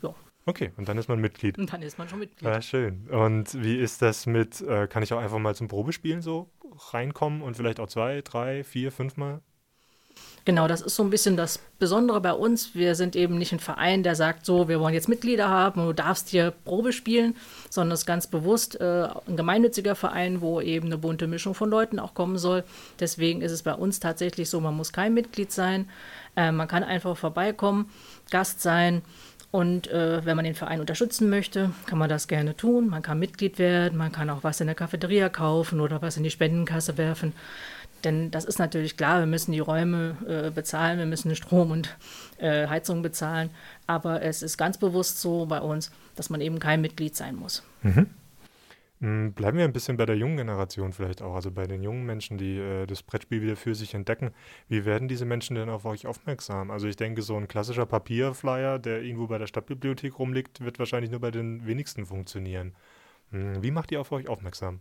Ja. 0.00 0.14
Okay, 0.46 0.72
und 0.78 0.88
dann 0.88 0.96
ist 0.96 1.10
man 1.10 1.20
Mitglied. 1.20 1.58
Und 1.58 1.70
dann 1.70 1.82
ist 1.82 1.98
man 1.98 2.08
schon 2.08 2.20
Mitglied. 2.20 2.48
Ja, 2.48 2.62
schön. 2.62 3.08
Und 3.10 3.62
wie 3.62 3.76
ist 3.76 4.00
das 4.00 4.24
mit, 4.24 4.62
äh, 4.62 4.86
kann 4.86 5.02
ich 5.02 5.12
auch 5.12 5.20
einfach 5.20 5.38
mal 5.38 5.54
zum 5.54 5.68
Probespielen 5.68 6.22
so 6.22 6.48
reinkommen 6.94 7.42
und 7.42 7.58
vielleicht 7.58 7.78
auch 7.78 7.88
zwei, 7.88 8.22
drei, 8.22 8.64
vier, 8.64 8.90
fünf 8.90 9.18
Mal? 9.18 9.42
Genau, 10.46 10.66
das 10.66 10.80
ist 10.80 10.96
so 10.96 11.02
ein 11.02 11.10
bisschen 11.10 11.36
das 11.36 11.60
Besondere 11.78 12.20
bei 12.20 12.32
uns. 12.32 12.74
Wir 12.74 12.94
sind 12.94 13.14
eben 13.14 13.36
nicht 13.36 13.52
ein 13.52 13.60
Verein, 13.60 14.02
der 14.02 14.14
sagt 14.14 14.46
so, 14.46 14.68
wir 14.68 14.80
wollen 14.80 14.94
jetzt 14.94 15.08
Mitglieder 15.08 15.48
haben 15.48 15.84
du 15.84 15.92
darfst 15.92 16.30
hier 16.30 16.52
Probe 16.64 16.92
spielen, 16.92 17.36
sondern 17.68 17.92
es 17.92 18.00
ist 18.00 18.06
ganz 18.06 18.26
bewusst 18.26 18.80
äh, 18.80 19.08
ein 19.28 19.36
gemeinnütziger 19.36 19.94
Verein, 19.94 20.40
wo 20.40 20.60
eben 20.60 20.86
eine 20.86 20.98
bunte 20.98 21.26
Mischung 21.26 21.54
von 21.54 21.68
Leuten 21.68 21.98
auch 21.98 22.14
kommen 22.14 22.38
soll. 22.38 22.64
Deswegen 22.98 23.42
ist 23.42 23.52
es 23.52 23.62
bei 23.62 23.74
uns 23.74 24.00
tatsächlich 24.00 24.48
so, 24.48 24.60
man 24.60 24.76
muss 24.76 24.92
kein 24.92 25.12
Mitglied 25.12 25.52
sein. 25.52 25.88
Äh, 26.36 26.52
man 26.52 26.68
kann 26.68 26.84
einfach 26.84 27.16
vorbeikommen, 27.16 27.90
Gast 28.30 28.62
sein. 28.62 29.02
Und 29.52 29.88
äh, 29.88 30.24
wenn 30.24 30.36
man 30.36 30.44
den 30.44 30.54
Verein 30.54 30.80
unterstützen 30.80 31.28
möchte, 31.28 31.72
kann 31.86 31.98
man 31.98 32.08
das 32.08 32.28
gerne 32.28 32.56
tun. 32.56 32.88
Man 32.88 33.02
kann 33.02 33.18
Mitglied 33.18 33.58
werden, 33.58 33.98
man 33.98 34.12
kann 34.12 34.30
auch 34.30 34.44
was 34.44 34.60
in 34.60 34.68
der 34.68 34.76
Cafeteria 34.76 35.28
kaufen 35.28 35.80
oder 35.80 36.00
was 36.02 36.16
in 36.16 36.22
die 36.22 36.30
Spendenkasse 36.30 36.96
werfen. 36.96 37.32
Denn 38.04 38.30
das 38.30 38.44
ist 38.44 38.58
natürlich 38.58 38.96
klar, 38.96 39.20
wir 39.20 39.26
müssen 39.26 39.52
die 39.52 39.60
Räume 39.60 40.16
äh, 40.26 40.50
bezahlen, 40.50 40.98
wir 40.98 41.06
müssen 41.06 41.34
Strom 41.36 41.70
und 41.70 41.96
äh, 42.38 42.66
Heizung 42.66 43.02
bezahlen. 43.02 43.50
Aber 43.86 44.22
es 44.22 44.42
ist 44.42 44.56
ganz 44.56 44.78
bewusst 44.78 45.20
so 45.20 45.46
bei 45.46 45.60
uns, 45.60 45.90
dass 46.16 46.30
man 46.30 46.40
eben 46.40 46.58
kein 46.58 46.80
Mitglied 46.80 47.16
sein 47.16 47.36
muss. 47.36 47.62
Mhm. 47.82 48.06
Hm, 49.00 49.32
bleiben 49.32 49.56
wir 49.56 49.64
ein 49.64 49.72
bisschen 49.72 49.96
bei 49.96 50.04
der 50.04 50.16
jungen 50.16 50.36
Generation 50.36 50.92
vielleicht 50.92 51.22
auch, 51.22 51.34
also 51.34 51.50
bei 51.50 51.66
den 51.66 51.82
jungen 51.82 52.04
Menschen, 52.04 52.36
die 52.36 52.58
äh, 52.58 52.86
das 52.86 53.02
Brettspiel 53.02 53.40
wieder 53.40 53.56
für 53.56 53.74
sich 53.74 53.94
entdecken. 53.94 54.30
Wie 54.68 54.84
werden 54.84 55.08
diese 55.08 55.24
Menschen 55.24 55.56
denn 55.56 55.70
auf 55.70 55.86
euch 55.86 56.06
aufmerksam? 56.06 56.70
Also 56.70 56.86
ich 56.86 56.96
denke, 56.96 57.22
so 57.22 57.36
ein 57.36 57.48
klassischer 57.48 57.86
Papierflyer, 57.86 58.78
der 58.78 59.02
irgendwo 59.02 59.26
bei 59.26 59.38
der 59.38 59.46
Stadtbibliothek 59.46 60.18
rumliegt, 60.18 60.60
wird 60.60 60.78
wahrscheinlich 60.78 61.10
nur 61.10 61.20
bei 61.20 61.30
den 61.30 61.66
wenigsten 61.66 62.04
funktionieren. 62.04 62.74
Hm, 63.30 63.62
wie 63.62 63.70
macht 63.70 63.90
ihr 63.90 64.02
auf 64.02 64.12
euch 64.12 64.28
aufmerksam? 64.28 64.80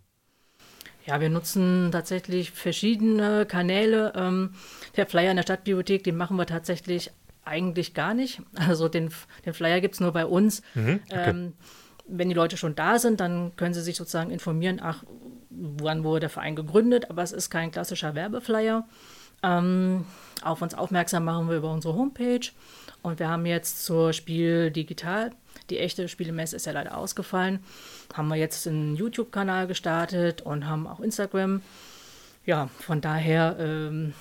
Ja, 1.10 1.20
wir 1.20 1.30
nutzen 1.30 1.90
tatsächlich 1.92 2.52
verschiedene 2.52 3.48
Kanäle. 3.48 4.14
Ähm, 4.16 4.52
der 4.96 5.08
Flyer 5.08 5.32
in 5.32 5.38
der 5.38 5.44
Stadtbibliothek, 5.44 6.04
den 6.04 6.16
machen 6.16 6.38
wir 6.38 6.46
tatsächlich 6.46 7.10
eigentlich 7.44 7.96
gar 7.96 8.14
nicht. 8.14 8.44
Also 8.56 8.90
den, 8.90 9.10
den 9.44 9.56
Flyer 9.56 9.82
gibt 9.82 9.96
es 9.96 10.02
nur 10.02 10.12
bei 10.12 10.28
uns. 10.28 10.62
Mhm, 10.76 11.00
okay. 11.10 11.30
ähm, 11.32 11.54
wenn 12.08 12.30
die 12.30 12.36
Leute 12.36 12.58
schon 12.58 12.76
da 12.76 13.00
sind, 13.00 13.22
dann 13.22 13.56
können 13.56 13.74
sie 13.74 13.82
sich 13.82 13.96
sozusagen 13.96 14.30
informieren, 14.30 14.80
ach, 14.84 15.04
wann 15.50 16.04
wurde 16.04 16.22
der 16.22 16.30
Verein 16.30 16.56
gegründet, 16.56 17.10
aber 17.10 17.24
es 17.24 17.32
ist 17.32 17.50
kein 17.50 17.72
klassischer 17.72 18.14
Werbeflyer. 18.14 18.88
Ähm, 19.42 20.06
auf 20.44 20.62
uns 20.62 20.76
aufmerksam 20.76 21.26
machen 21.26 21.50
wir 21.50 21.58
über 21.58 21.72
unsere 21.72 21.96
Homepage 21.96 22.52
und 23.02 23.18
wir 23.18 23.30
haben 23.30 23.48
jetzt 23.48 23.84
zur 23.84 24.14
Spiel 24.14 24.70
Digital, 24.70 25.32
die 25.70 25.80
echte 25.80 26.08
Spielemesse 26.08 26.56
ist 26.56 26.66
ja 26.66 26.72
leider 26.72 26.98
ausgefallen, 26.98 27.60
haben 28.14 28.28
wir 28.28 28.36
jetzt 28.36 28.68
einen 28.68 28.96
YouTube-Kanal 28.96 29.68
gestartet 29.68 30.42
und 30.42 30.68
haben 30.68 30.88
auch 30.88 31.00
Instagram. 31.00 31.62
Ja, 32.46 32.68
von 32.80 33.02
daher 33.02 33.58
ähm, 33.60 34.14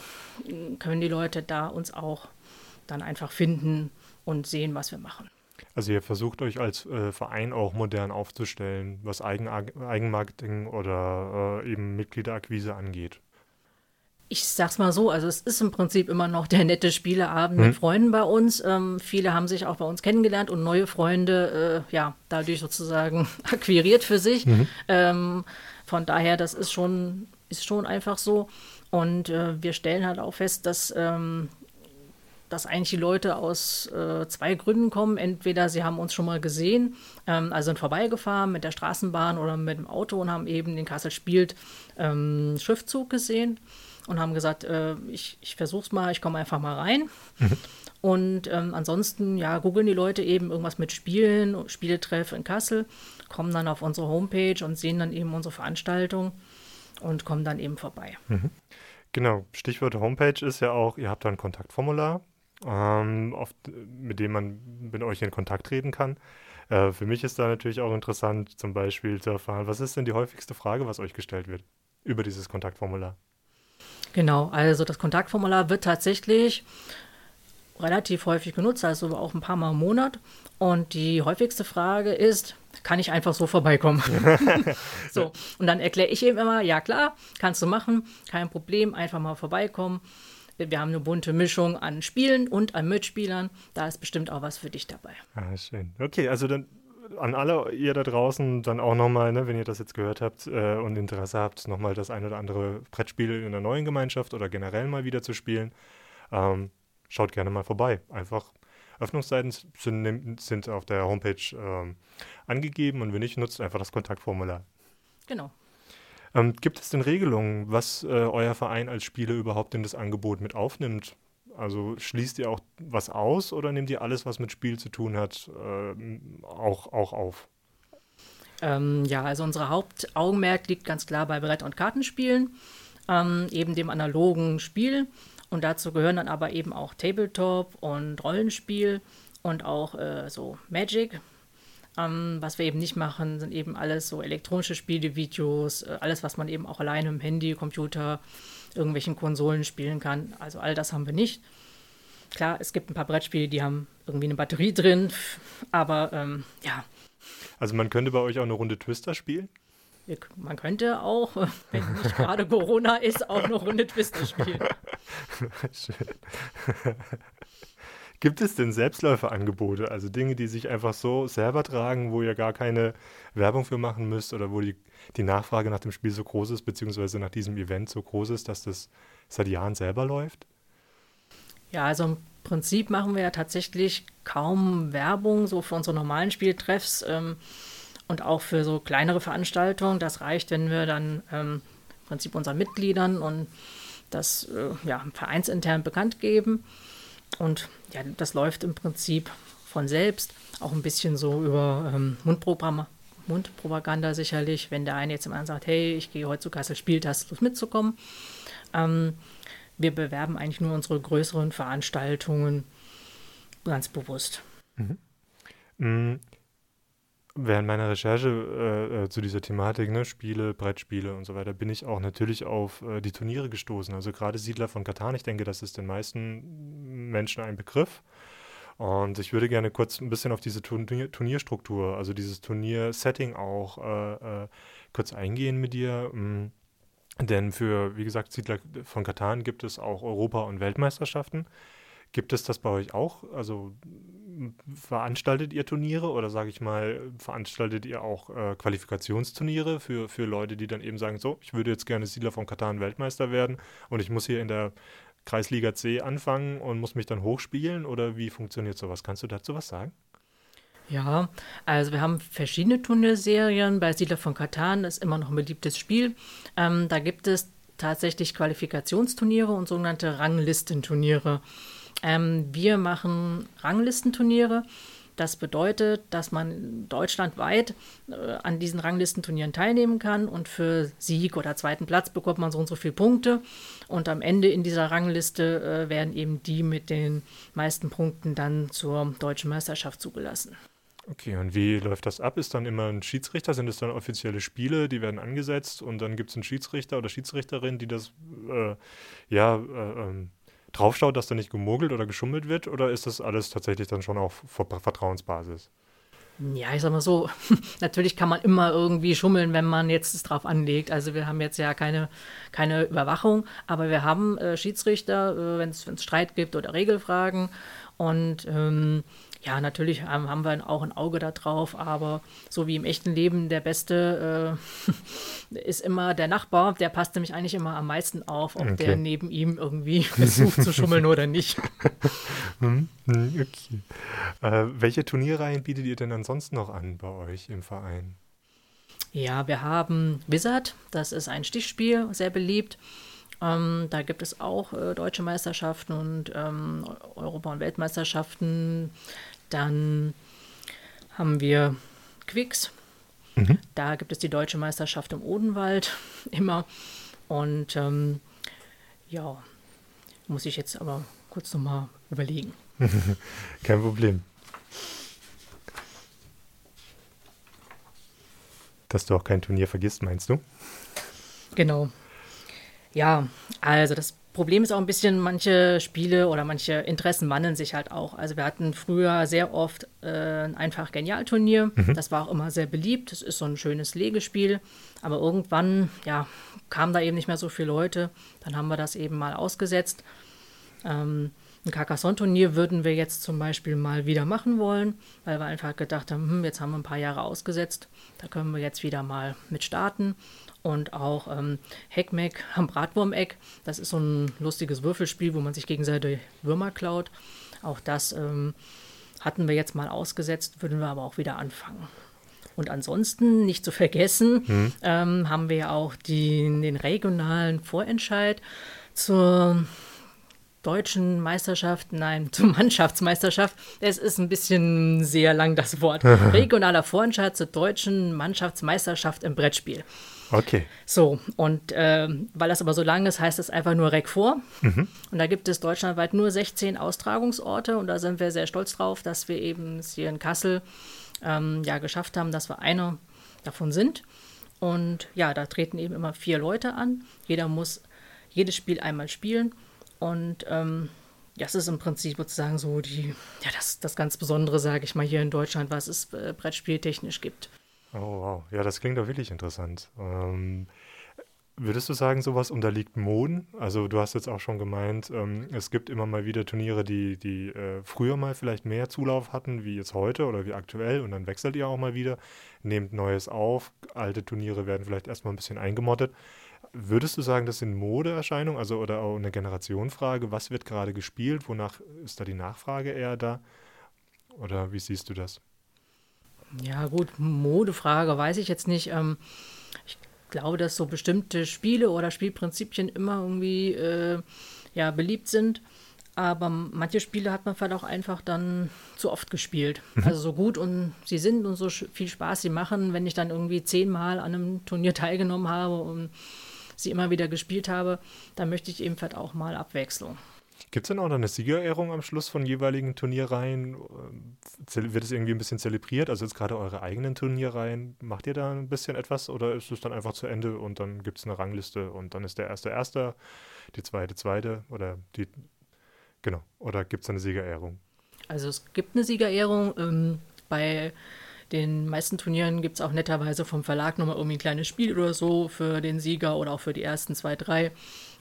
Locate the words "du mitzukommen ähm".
207.30-209.14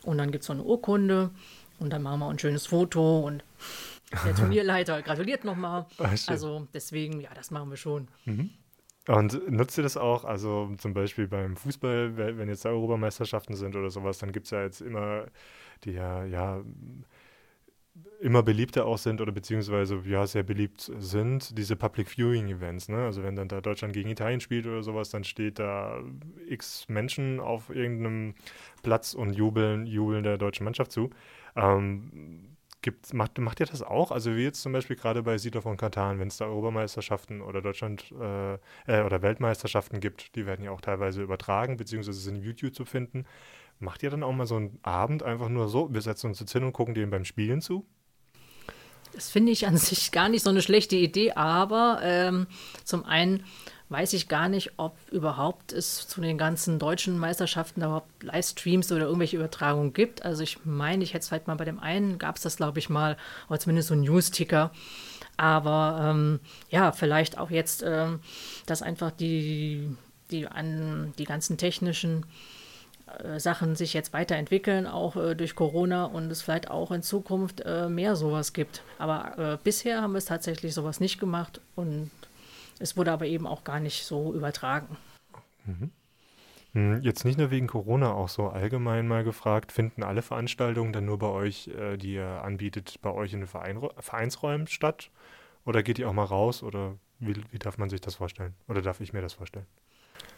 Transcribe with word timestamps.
Und 0.03 0.17
dann 0.17 0.31
gibt 0.31 0.43
es 0.43 0.47
so 0.47 0.53
eine 0.53 0.63
Urkunde 0.63 1.31
und 1.79 1.91
dann 1.91 2.03
machen 2.03 2.19
wir 2.19 2.29
ein 2.29 2.39
schönes 2.39 2.67
Foto 2.67 3.19
und 3.19 3.43
Der 4.25 4.35
Turnierleiter 4.35 5.01
gratuliert 5.01 5.43
nochmal. 5.43 5.85
Also 6.27 6.67
deswegen, 6.73 7.19
ja, 7.19 7.29
das 7.33 7.51
machen 7.51 7.69
wir 7.69 7.77
schon. 7.77 8.07
Mhm. 8.25 8.51
Und 9.07 9.49
nutzt 9.49 9.77
ihr 9.77 9.83
das 9.83 9.95
auch, 9.95 10.25
also 10.25 10.73
zum 10.77 10.93
Beispiel 10.93 11.27
beim 11.27 11.55
Fußball, 11.55 12.17
wenn 12.17 12.49
jetzt 12.49 12.65
Europameisterschaften 12.65 13.55
sind 13.55 13.75
oder 13.75 13.89
sowas, 13.89 14.17
dann 14.17 14.33
gibt 14.33 14.47
es 14.47 14.51
ja 14.51 14.63
jetzt 14.63 14.81
immer 14.81 15.25
die 15.83 15.91
ja, 15.91 16.25
ja 16.25 16.61
immer 18.19 18.43
beliebter 18.43 18.85
auch 18.85 18.97
sind 18.97 19.21
oder 19.21 19.31
beziehungsweise 19.31 20.01
ja 20.05 20.25
sehr 20.25 20.43
beliebt 20.43 20.91
sind, 20.97 21.57
diese 21.57 21.75
Public 21.75 22.09
Viewing 22.09 22.47
Events. 22.47 22.89
Ne? 22.89 22.97
Also 22.97 23.23
wenn 23.23 23.35
dann 23.35 23.47
da 23.47 23.61
Deutschland 23.61 23.93
gegen 23.93 24.09
Italien 24.09 24.39
spielt 24.39 24.65
oder 24.65 24.81
sowas, 24.81 25.09
dann 25.09 25.23
steht 25.23 25.59
da 25.59 26.01
x 26.47 26.85
Menschen 26.87 27.39
auf 27.39 27.69
irgendeinem 27.69 28.35
Platz 28.81 29.13
und 29.13 29.33
jubeln, 29.33 29.85
jubeln 29.85 30.23
der 30.23 30.37
deutschen 30.37 30.63
Mannschaft 30.63 30.91
zu. 30.91 31.09
Ähm, 31.55 32.57
Gibt, 32.83 33.13
macht, 33.13 33.37
macht 33.39 33.59
ihr 33.59 33.65
das 33.65 33.81
auch? 33.81 34.11
Also 34.11 34.35
wie 34.35 34.43
jetzt 34.43 34.61
zum 34.61 34.71
Beispiel 34.71 34.95
gerade 34.95 35.23
bei 35.23 35.37
Siedler 35.37 35.61
von 35.61 35.77
Katan, 35.77 36.19
wenn 36.19 36.27
es 36.27 36.37
da 36.37 36.45
Europameisterschaften 36.45 37.41
oder 37.41 37.61
Deutschland 37.61 38.13
äh, 38.19 38.53
äh, 38.85 39.03
oder 39.03 39.23
Weltmeisterschaften 39.23 39.99
gibt, 39.99 40.35
die 40.35 40.45
werden 40.45 40.63
ja 40.63 40.71
auch 40.71 40.81
teilweise 40.81 41.23
übertragen, 41.23 41.77
beziehungsweise 41.77 42.19
sind 42.19 42.35
in 42.35 42.43
YouTube 42.43 42.75
zu 42.75 42.85
finden. 42.85 43.25
Macht 43.79 44.03
ihr 44.03 44.09
dann 44.09 44.23
auch 44.23 44.33
mal 44.33 44.47
so 44.47 44.55
einen 44.55 44.79
Abend 44.81 45.23
einfach 45.23 45.49
nur 45.49 45.67
so, 45.67 45.93
wir 45.93 46.01
setzen 46.01 46.27
uns 46.27 46.39
jetzt 46.39 46.51
hin 46.51 46.63
und 46.63 46.73
gucken 46.73 46.95
denen 46.95 47.11
beim 47.11 47.25
Spielen 47.25 47.61
zu? 47.61 47.85
Das 49.13 49.29
finde 49.29 49.51
ich 49.51 49.67
an 49.67 49.77
sich 49.77 50.11
gar 50.11 50.29
nicht 50.29 50.43
so 50.43 50.49
eine 50.49 50.61
schlechte 50.61 50.95
Idee, 50.95 51.33
aber 51.33 51.99
ähm, 52.01 52.47
zum 52.83 53.05
einen 53.05 53.43
weiß 53.89 54.13
ich 54.13 54.27
gar 54.27 54.49
nicht, 54.49 54.73
ob 54.77 54.97
überhaupt 55.11 55.71
es 55.71 56.07
zu 56.07 56.19
den 56.19 56.37
ganzen 56.37 56.77
deutschen 56.77 57.17
Meisterschaften 57.17 57.81
überhaupt 57.81 58.21
Livestreams 58.21 58.91
oder 58.91 59.05
irgendwelche 59.05 59.37
Übertragungen 59.37 59.93
gibt. 59.93 60.25
Also 60.25 60.43
ich 60.43 60.65
meine, 60.65 61.03
ich 61.03 61.13
hätte 61.13 61.21
es 61.21 61.29
vielleicht 61.29 61.47
mal 61.47 61.55
bei 61.55 61.65
dem 61.65 61.79
einen, 61.79 62.17
gab 62.17 62.35
es 62.35 62.41
das, 62.41 62.57
glaube 62.57 62.79
ich, 62.79 62.89
mal, 62.89 63.15
oder 63.47 63.59
zumindest 63.59 63.87
so 63.87 63.93
ein 63.93 64.01
News-Ticker. 64.01 64.71
Aber 65.37 65.99
ähm, 66.01 66.39
ja, 66.69 66.91
vielleicht 66.91 67.37
auch 67.37 67.49
jetzt, 67.49 67.83
ähm, 67.85 68.19
dass 68.65 68.81
einfach 68.81 69.11
die, 69.11 69.95
die, 70.31 70.47
an, 70.47 71.13
die 71.17 71.25
ganzen 71.25 71.57
technischen 71.57 72.25
Sachen 73.37 73.75
sich 73.75 73.93
jetzt 73.93 74.13
weiterentwickeln, 74.13 74.85
auch 74.85 75.15
äh, 75.15 75.35
durch 75.35 75.55
Corona 75.55 76.05
und 76.05 76.31
es 76.31 76.41
vielleicht 76.41 76.69
auch 76.69 76.91
in 76.91 77.01
Zukunft 77.01 77.61
äh, 77.61 77.89
mehr 77.89 78.15
sowas 78.15 78.53
gibt. 78.53 78.83
Aber 78.97 79.37
äh, 79.37 79.57
bisher 79.63 80.01
haben 80.01 80.13
wir 80.13 80.17
es 80.17 80.25
tatsächlich 80.25 80.73
sowas 80.73 80.99
nicht 80.99 81.19
gemacht 81.19 81.61
und 81.75 82.11
es 82.79 82.97
wurde 82.97 83.11
aber 83.11 83.25
eben 83.25 83.47
auch 83.47 83.63
gar 83.63 83.79
nicht 83.79 84.05
so 84.05 84.33
übertragen. 84.33 84.97
Mhm. 85.65 85.91
Hm, 86.73 87.01
jetzt 87.01 87.25
nicht 87.25 87.37
nur 87.39 87.49
wegen 87.49 87.67
Corona, 87.67 88.13
auch 88.13 88.29
so 88.29 88.49
allgemein 88.49 89.07
mal 89.07 89.23
gefragt, 89.23 89.71
finden 89.71 90.03
alle 90.03 90.21
Veranstaltungen 90.21 90.93
dann 90.93 91.05
nur 91.05 91.17
bei 91.17 91.27
euch, 91.27 91.69
äh, 91.69 91.97
die 91.97 92.13
ihr 92.13 92.43
anbietet, 92.43 92.99
bei 93.01 93.11
euch 93.11 93.33
in 93.33 93.39
den 93.39 93.47
Verein, 93.47 93.81
Vereinsräumen 93.99 94.67
statt? 94.67 95.11
Oder 95.65 95.81
geht 95.81 95.99
ihr 95.99 96.09
auch 96.09 96.13
mal 96.13 96.23
raus? 96.23 96.61
Oder 96.61 96.95
wie, 97.19 97.35
wie 97.51 97.59
darf 97.59 97.77
man 97.77 97.89
sich 97.89 98.01
das 98.01 98.15
vorstellen? 98.15 98.53
Oder 98.67 98.81
darf 98.81 98.99
ich 98.99 99.13
mir 99.13 99.21
das 99.21 99.33
vorstellen? 99.33 99.65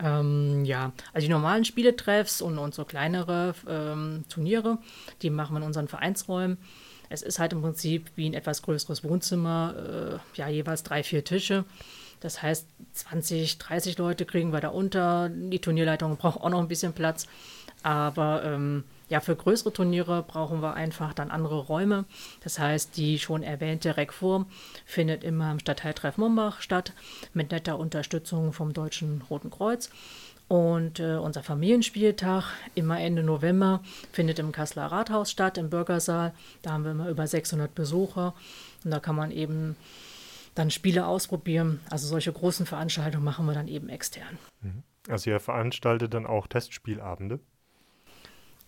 Ähm, 0.02 0.64
ja, 0.64 0.94
also 1.14 1.26
die 1.26 1.32
normalen 1.32 1.66
Spieletreffs 1.66 2.42
und, 2.42 2.58
und 2.58 2.74
so 2.74 2.86
kleinere 2.86 3.54
ähm, 3.68 4.24
Turniere, 4.30 4.78
die 5.22 5.30
machen 5.30 5.54
wir 5.54 5.58
in 5.58 5.66
unseren 5.66 5.88
Vereinsräumen. 5.88 6.58
Es 7.10 7.22
ist 7.22 7.40
halt 7.40 7.54
im 7.54 7.62
Prinzip 7.62 8.12
wie 8.16 8.30
ein 8.30 8.34
etwas 8.34 8.62
größeres 8.62 9.04
Wohnzimmer, 9.04 10.20
äh, 10.36 10.38
ja, 10.38 10.48
jeweils 10.48 10.84
drei, 10.84 11.04
vier 11.04 11.24
Tische. 11.24 11.66
Das 12.20 12.42
heißt, 12.42 12.68
20, 12.94 13.58
30 13.58 13.98
Leute 13.98 14.26
kriegen 14.26 14.54
wir 14.54 14.60
da 14.60 14.70
unter. 14.70 15.30
Die 15.30 15.60
Turnierleitung 15.60 16.18
braucht 16.18 16.42
auch 16.42 16.50
noch 16.50 16.60
ein 16.60 16.68
bisschen 16.68 16.94
Platz. 16.94 17.28
Aber 17.82 18.44
ähm, 18.44 18.84
ja, 19.10 19.20
für 19.20 19.36
größere 19.36 19.74
Turniere 19.74 20.24
brauchen 20.24 20.62
wir 20.62 20.76
einfach 20.76 21.14
dann 21.14 21.32
andere 21.32 21.60
Räume. 21.60 22.06
Das 22.42 22.60
heißt, 22.60 22.96
die 22.96 23.20
schon 23.20 23.44
erwähnte 23.44 23.98
Rekform 23.98 24.46
findet 24.86 25.24
immer 25.24 25.52
im 25.52 25.60
Stadtteiltreff 25.60 26.18
Mumbach 26.18 26.62
statt, 26.62 26.94
mit 27.34 27.52
netter 27.52 27.80
Unterstützung 27.80 28.54
vom 28.54 28.74
Deutschen 28.74 29.24
Roten 29.30 29.50
Kreuz. 29.50 29.90
Und 30.48 31.00
äh, 31.00 31.18
unser 31.18 31.44
Familienspieltag, 31.44 32.44
immer 32.74 33.00
Ende 33.00 33.24
November, 33.24 33.82
findet 34.12 34.40
im 34.40 34.52
Kasseler 34.52 34.88
Rathaus 34.88 35.30
statt, 35.30 35.58
im 35.58 35.70
Bürgersaal. 35.70 36.34
Da 36.62 36.72
haben 36.72 36.84
wir 36.84 36.92
immer 36.92 37.10
über 37.10 37.28
600 37.28 37.74
Besucher. 37.74 38.34
Und 38.84 38.92
da 38.92 39.00
kann 39.00 39.16
man 39.16 39.32
eben 39.32 39.76
dann 40.56 40.72
Spiele 40.72 41.06
ausprobieren. 41.06 41.80
Also 41.90 42.08
solche 42.08 42.34
großen 42.34 42.66
Veranstaltungen 42.66 43.24
machen 43.24 43.46
wir 43.46 43.54
dann 43.54 43.68
eben 43.68 43.90
extern. 43.90 44.40
Mhm. 44.62 44.84
Also 45.08 45.30
ihr 45.30 45.40
veranstaltet 45.40 46.14
dann 46.14 46.26
auch 46.26 46.48
Testspielabende? 46.48 47.40